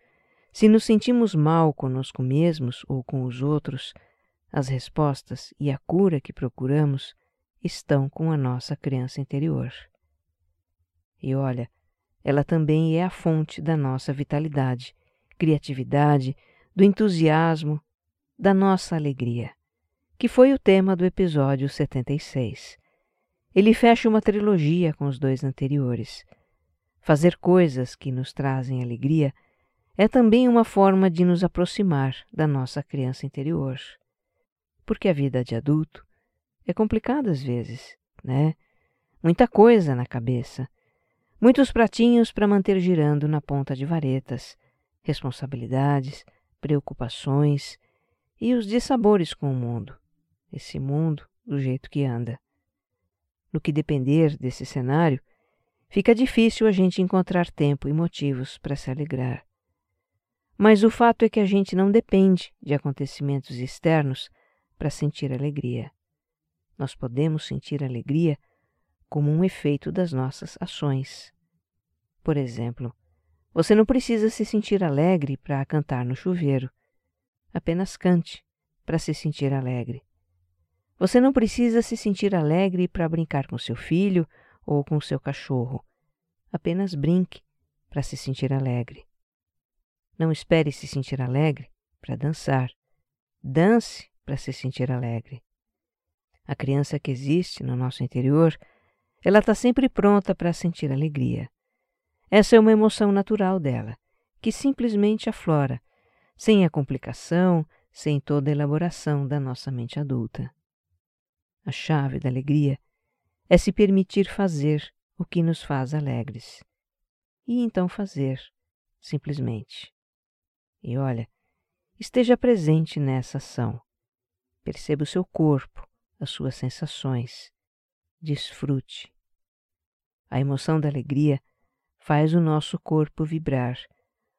se 0.52 0.68
nos 0.68 0.84
sentimos 0.84 1.34
mal 1.34 1.74
conosco 1.74 2.22
mesmos 2.22 2.84
ou 2.88 3.04
com 3.04 3.24
os 3.24 3.42
outros, 3.42 3.92
as 4.50 4.68
respostas 4.68 5.52
e 5.60 5.70
a 5.70 5.78
cura 5.78 6.20
que 6.20 6.32
procuramos 6.32 7.14
estão 7.62 8.08
com 8.08 8.30
a 8.30 8.36
nossa 8.36 8.76
criança 8.76 9.20
interior. 9.20 9.72
E 11.22 11.34
olha, 11.34 11.68
ela 12.22 12.44
também 12.44 12.96
é 12.96 13.04
a 13.04 13.10
fonte 13.10 13.60
da 13.60 13.76
nossa 13.76 14.12
vitalidade, 14.12 14.94
criatividade, 15.36 16.36
do 16.74 16.84
entusiasmo, 16.84 17.80
da 18.38 18.54
nossa 18.54 18.94
alegria, 18.94 19.50
que 20.16 20.28
foi 20.28 20.52
o 20.52 20.58
tema 20.58 20.94
do 20.94 21.04
episódio 21.04 21.68
76. 21.68 22.78
Ele 23.54 23.74
fecha 23.74 24.08
uma 24.08 24.20
trilogia 24.20 24.92
com 24.94 25.06
os 25.06 25.18
dois 25.18 25.42
anteriores. 25.42 26.24
Fazer 27.00 27.36
coisas 27.38 27.96
que 27.96 28.12
nos 28.12 28.32
trazem 28.32 28.82
alegria 28.82 29.32
é 29.96 30.06
também 30.06 30.48
uma 30.48 30.64
forma 30.64 31.10
de 31.10 31.24
nos 31.24 31.42
aproximar 31.42 32.14
da 32.32 32.46
nossa 32.46 32.82
criança 32.82 33.26
interior. 33.26 33.80
Porque 34.86 35.08
a 35.08 35.12
vida 35.12 35.42
de 35.42 35.56
adulto 35.56 36.06
é 36.70 36.74
complicado 36.74 37.30
às 37.30 37.42
vezes, 37.42 37.96
né? 38.22 38.54
Muita 39.22 39.48
coisa 39.48 39.94
na 39.94 40.04
cabeça. 40.04 40.68
Muitos 41.40 41.72
pratinhos 41.72 42.30
para 42.30 42.46
manter 42.46 42.78
girando 42.78 43.26
na 43.26 43.40
ponta 43.40 43.74
de 43.74 43.86
varetas, 43.86 44.56
responsabilidades, 45.00 46.26
preocupações 46.60 47.78
e 48.38 48.54
os 48.54 48.66
dissabores 48.66 49.32
com 49.32 49.50
o 49.50 49.54
mundo, 49.54 49.96
esse 50.52 50.78
mundo 50.78 51.26
do 51.46 51.58
jeito 51.58 51.88
que 51.88 52.04
anda. 52.04 52.38
No 53.50 53.60
que 53.60 53.72
depender 53.72 54.36
desse 54.36 54.66
cenário, 54.66 55.22
fica 55.88 56.14
difícil 56.14 56.66
a 56.66 56.70
gente 56.70 57.00
encontrar 57.00 57.50
tempo 57.50 57.88
e 57.88 57.94
motivos 57.94 58.58
para 58.58 58.76
se 58.76 58.90
alegrar. 58.90 59.42
Mas 60.56 60.84
o 60.84 60.90
fato 60.90 61.24
é 61.24 61.30
que 61.30 61.40
a 61.40 61.46
gente 61.46 61.74
não 61.74 61.90
depende 61.90 62.52
de 62.60 62.74
acontecimentos 62.74 63.56
externos 63.56 64.28
para 64.76 64.90
sentir 64.90 65.32
alegria 65.32 65.90
nós 66.78 66.94
podemos 66.94 67.44
sentir 67.44 67.82
alegria 67.82 68.38
como 69.08 69.30
um 69.30 69.42
efeito 69.42 69.90
das 69.90 70.12
nossas 70.12 70.56
ações. 70.60 71.34
Por 72.22 72.36
exemplo, 72.36 72.94
você 73.52 73.74
não 73.74 73.84
precisa 73.84 74.30
se 74.30 74.44
sentir 74.44 74.84
alegre 74.84 75.36
para 75.36 75.64
cantar 75.66 76.04
no 76.04 76.14
chuveiro. 76.14 76.70
Apenas 77.52 77.96
cante 77.96 78.44
para 78.86 78.98
se 78.98 79.12
sentir 79.12 79.52
alegre. 79.52 80.02
Você 80.98 81.20
não 81.20 81.32
precisa 81.32 81.82
se 81.82 81.96
sentir 81.96 82.34
alegre 82.34 82.86
para 82.86 83.08
brincar 83.08 83.46
com 83.46 83.58
seu 83.58 83.74
filho 83.74 84.28
ou 84.64 84.84
com 84.84 85.00
seu 85.00 85.18
cachorro. 85.18 85.84
Apenas 86.52 86.94
brinque 86.94 87.40
para 87.88 88.02
se 88.02 88.16
sentir 88.16 88.52
alegre. 88.52 89.06
Não 90.18 90.30
espere 90.30 90.70
se 90.72 90.86
sentir 90.86 91.20
alegre 91.22 91.70
para 92.00 92.16
dançar. 92.16 92.70
Dance 93.42 94.10
para 94.24 94.36
se 94.36 94.52
sentir 94.52 94.90
alegre. 94.90 95.42
A 96.48 96.56
criança 96.56 96.98
que 96.98 97.10
existe 97.10 97.62
no 97.62 97.76
nosso 97.76 98.02
interior, 98.02 98.58
ela 99.22 99.40
está 99.40 99.54
sempre 99.54 99.86
pronta 99.86 100.34
para 100.34 100.50
sentir 100.54 100.90
alegria. 100.90 101.50
Essa 102.30 102.56
é 102.56 102.58
uma 102.58 102.72
emoção 102.72 103.12
natural 103.12 103.60
dela, 103.60 103.94
que 104.40 104.50
simplesmente 104.50 105.28
aflora, 105.28 105.78
sem 106.38 106.64
a 106.64 106.70
complicação, 106.70 107.66
sem 107.92 108.18
toda 108.18 108.50
a 108.50 108.52
elaboração 108.52 109.26
da 109.28 109.38
nossa 109.38 109.70
mente 109.70 110.00
adulta. 110.00 110.50
A 111.66 111.70
chave 111.70 112.18
da 112.18 112.30
alegria 112.30 112.78
é 113.50 113.58
se 113.58 113.70
permitir 113.70 114.26
fazer 114.26 114.90
o 115.18 115.24
que 115.26 115.42
nos 115.42 115.62
faz 115.62 115.92
alegres. 115.92 116.64
E 117.46 117.60
então 117.60 117.88
fazer, 117.88 118.40
simplesmente. 119.00 119.92
E 120.82 120.96
olha, 120.96 121.28
esteja 121.98 122.38
presente 122.38 123.00
nessa 123.00 123.38
ação. 123.38 123.80
Perceba 124.62 125.02
o 125.02 125.06
seu 125.06 125.24
corpo, 125.24 125.87
as 126.18 126.30
suas 126.30 126.54
sensações. 126.54 127.52
Desfrute. 128.20 129.12
A 130.30 130.40
emoção 130.40 130.80
da 130.80 130.88
alegria 130.88 131.40
faz 131.98 132.34
o 132.34 132.40
nosso 132.40 132.78
corpo 132.78 133.24
vibrar. 133.24 133.78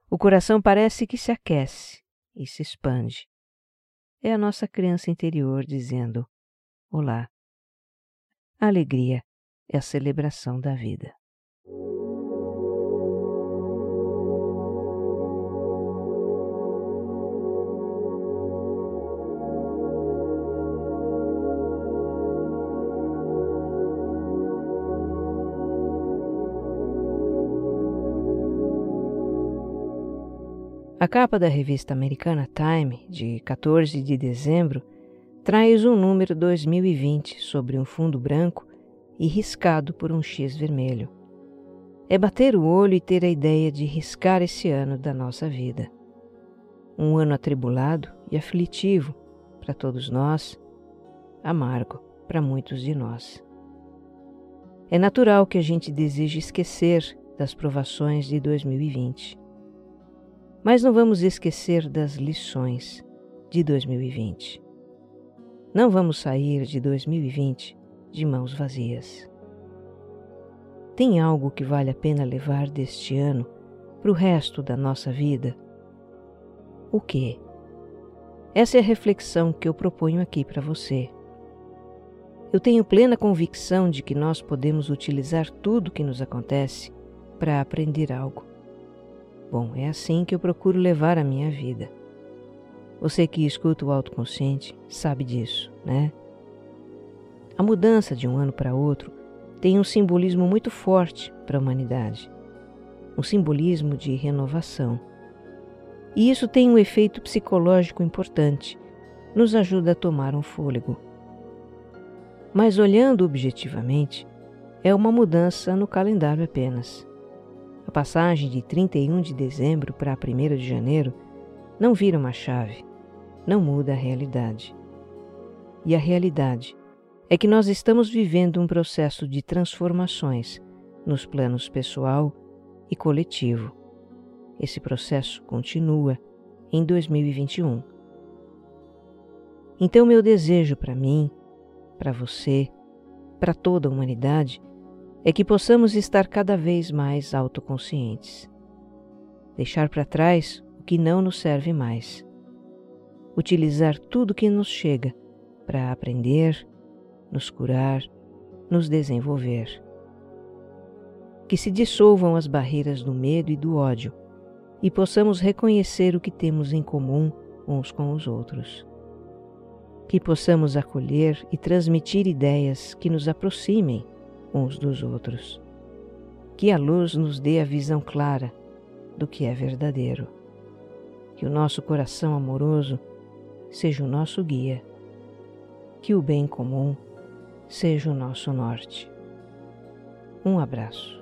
O 0.09 0.17
coração 0.17 0.61
parece 0.61 1.07
que 1.07 1.17
se 1.17 1.31
aquece 1.31 2.03
e 2.35 2.45
se 2.45 2.61
expande. 2.61 3.27
É 4.21 4.33
a 4.33 4.37
nossa 4.37 4.67
criança 4.67 5.09
interior 5.09 5.65
dizendo: 5.65 6.27
Olá. 6.91 7.29
A 8.59 8.67
alegria 8.67 9.23
é 9.67 9.77
a 9.77 9.81
celebração 9.81 10.59
da 10.59 10.75
vida. 10.75 11.18
A 31.01 31.07
capa 31.07 31.39
da 31.39 31.47
revista 31.47 31.93
americana 31.93 32.45
Time, 32.53 33.05
de 33.07 33.39
14 33.39 34.03
de 34.03 34.17
dezembro, 34.17 34.83
traz 35.45 35.85
o 35.85 35.95
número 35.95 36.35
2020 36.35 37.39
sobre 37.39 37.79
um 37.79 37.85
fundo 37.85 38.19
branco 38.19 38.67
e 39.17 39.25
riscado 39.25 39.93
por 39.93 40.11
um 40.11 40.21
X 40.21 40.57
vermelho. 40.57 41.07
É 42.09 42.17
bater 42.17 42.53
o 42.53 42.65
olho 42.65 42.95
e 42.95 42.99
ter 42.99 43.23
a 43.23 43.29
ideia 43.29 43.71
de 43.71 43.85
riscar 43.85 44.41
esse 44.41 44.69
ano 44.69 44.97
da 44.97 45.13
nossa 45.13 45.47
vida. 45.47 45.89
Um 46.97 47.17
ano 47.17 47.33
atribulado 47.33 48.09
e 48.29 48.35
aflitivo 48.35 49.15
para 49.61 49.73
todos 49.73 50.09
nós, 50.09 50.59
amargo 51.41 52.03
para 52.27 52.41
muitos 52.41 52.81
de 52.81 52.93
nós. 52.93 53.41
É 54.91 54.99
natural 54.99 55.47
que 55.47 55.57
a 55.57 55.63
gente 55.63 55.93
deseje 55.93 56.39
esquecer 56.39 57.17
das 57.37 57.53
provações 57.53 58.25
de 58.25 58.37
2020 58.41 59.38
mas 60.63 60.83
não 60.83 60.91
vamos 60.91 61.23
esquecer 61.23 61.87
das 61.87 62.15
lições 62.15 63.03
de 63.49 63.63
2020. 63.63 64.61
Não 65.73 65.89
vamos 65.89 66.19
sair 66.19 66.65
de 66.65 66.79
2020 66.79 67.77
de 68.11 68.25
mãos 68.25 68.53
vazias. 68.53 69.29
Tem 70.95 71.19
algo 71.19 71.49
que 71.49 71.63
vale 71.63 71.91
a 71.91 71.95
pena 71.95 72.25
levar 72.25 72.69
deste 72.69 73.17
ano 73.17 73.47
para 74.01 74.11
o 74.11 74.13
resto 74.13 74.61
da 74.61 74.75
nossa 74.75 75.11
vida? 75.11 75.55
O 76.91 76.99
que? 76.99 77.39
Essa 78.53 78.77
é 78.77 78.79
a 78.81 78.83
reflexão 78.83 79.53
que 79.53 79.67
eu 79.67 79.73
proponho 79.73 80.21
aqui 80.21 80.43
para 80.43 80.61
você. 80.61 81.09
Eu 82.51 82.59
tenho 82.59 82.83
plena 82.83 83.15
convicção 83.15 83.89
de 83.89 84.01
que 84.01 84.15
nós 84.15 84.41
podemos 84.41 84.89
utilizar 84.89 85.49
tudo 85.49 85.91
que 85.91 86.03
nos 86.03 86.21
acontece 86.21 86.91
para 87.37 87.61
aprender 87.61 88.11
algo 88.11 88.48
Bom, 89.51 89.71
é 89.75 89.87
assim 89.87 90.23
que 90.23 90.35
eu 90.35 90.39
procuro 90.39 90.77
levar 90.77 91.17
a 91.17 91.23
minha 91.23 91.49
vida. 91.49 91.89
Você 93.01 93.25
que 93.25 93.45
escuta 93.45 93.85
o 93.85 93.91
autoconsciente 93.91 94.77
sabe 94.87 95.23
disso, 95.23 95.71
né? 95.83 96.11
A 97.57 97.63
mudança 97.63 98.15
de 98.15 98.27
um 98.27 98.37
ano 98.37 98.53
para 98.53 98.75
outro 98.75 99.11
tem 99.59 99.79
um 99.79 99.83
simbolismo 99.83 100.47
muito 100.47 100.69
forte 100.69 101.33
para 101.47 101.57
a 101.57 101.61
humanidade, 101.61 102.31
um 103.17 103.23
simbolismo 103.23 103.97
de 103.97 104.15
renovação. 104.15 104.99
E 106.15 106.29
isso 106.29 106.47
tem 106.47 106.69
um 106.69 106.77
efeito 106.77 107.21
psicológico 107.21 108.03
importante, 108.03 108.77
nos 109.35 109.55
ajuda 109.55 109.91
a 109.91 109.95
tomar 109.95 110.35
um 110.35 110.41
fôlego. 110.41 110.95
Mas 112.53 112.77
olhando 112.77 113.25
objetivamente, 113.25 114.27
é 114.83 114.93
uma 114.93 115.11
mudança 115.11 115.75
no 115.75 115.87
calendário 115.87 116.43
apenas. 116.43 117.08
A 117.89 117.91
passagem 117.91 118.51
de 118.51 118.61
31 118.61 119.19
de 119.19 119.33
dezembro 119.33 119.91
para 119.91 120.13
1 120.15 120.55
de 120.55 120.69
janeiro 120.69 121.11
não 121.79 121.95
vira 121.95 122.19
uma 122.19 122.31
chave, 122.31 122.85
não 123.47 123.59
muda 123.59 123.93
a 123.93 123.95
realidade. 123.95 124.75
E 125.83 125.95
a 125.95 125.97
realidade 125.97 126.77
é 127.27 127.35
que 127.35 127.47
nós 127.47 127.67
estamos 127.67 128.07
vivendo 128.07 128.61
um 128.61 128.67
processo 128.67 129.27
de 129.27 129.41
transformações 129.41 130.61
nos 131.03 131.25
planos 131.25 131.67
pessoal 131.67 132.31
e 132.91 132.95
coletivo. 132.95 133.75
Esse 134.59 134.79
processo 134.79 135.41
continua 135.41 136.15
em 136.71 136.85
2021. 136.85 137.81
Então, 139.79 140.05
meu 140.05 140.21
desejo 140.21 140.75
para 140.75 140.93
mim, 140.93 141.31
para 141.97 142.11
você, 142.11 142.69
para 143.39 143.55
toda 143.55 143.89
a 143.89 143.91
humanidade 143.91 144.61
é 145.23 145.33
que 145.33 145.43
possamos 145.43 145.95
estar 145.95 146.27
cada 146.27 146.55
vez 146.55 146.91
mais 146.91 147.33
autoconscientes. 147.33 148.49
Deixar 149.57 149.89
para 149.89 150.05
trás 150.05 150.63
o 150.79 150.83
que 150.83 150.97
não 150.97 151.21
nos 151.21 151.39
serve 151.39 151.73
mais. 151.73 152.25
Utilizar 153.37 153.99
tudo 153.99 154.33
que 154.33 154.49
nos 154.49 154.67
chega 154.67 155.13
para 155.65 155.91
aprender, 155.91 156.65
nos 157.31 157.49
curar, 157.49 158.01
nos 158.69 158.87
desenvolver. 158.87 159.83
Que 161.47 161.57
se 161.57 161.69
dissolvam 161.69 162.35
as 162.35 162.47
barreiras 162.47 163.03
do 163.03 163.13
medo 163.13 163.51
e 163.51 163.57
do 163.57 163.75
ódio 163.75 164.13
e 164.81 164.89
possamos 164.89 165.41
reconhecer 165.41 166.15
o 166.15 166.19
que 166.19 166.31
temos 166.31 166.71
em 166.71 166.81
comum 166.81 167.31
uns 167.67 167.91
com 167.91 168.13
os 168.13 168.25
outros. 168.25 168.85
Que 170.07 170.19
possamos 170.19 170.77
acolher 170.77 171.45
e 171.51 171.57
transmitir 171.57 172.25
ideias 172.25 172.93
que 172.93 173.09
nos 173.09 173.27
aproximem 173.27 174.05
uns 174.53 174.77
dos 174.77 175.03
outros. 175.03 175.61
Que 176.57 176.71
a 176.71 176.77
luz 176.77 177.15
nos 177.15 177.39
dê 177.39 177.59
a 177.59 177.65
visão 177.65 178.01
clara 178.01 178.51
do 179.17 179.27
que 179.27 179.45
é 179.45 179.53
verdadeiro. 179.53 180.27
Que 181.35 181.45
o 181.45 181.49
nosso 181.49 181.81
coração 181.81 182.33
amoroso 182.35 182.99
seja 183.71 184.03
o 184.03 184.07
nosso 184.07 184.43
guia. 184.43 184.83
Que 186.01 186.13
o 186.13 186.21
bem 186.21 186.47
comum 186.47 186.95
seja 187.67 188.11
o 188.11 188.13
nosso 188.13 188.51
norte. 188.51 189.09
Um 190.43 190.59
abraço. 190.59 191.21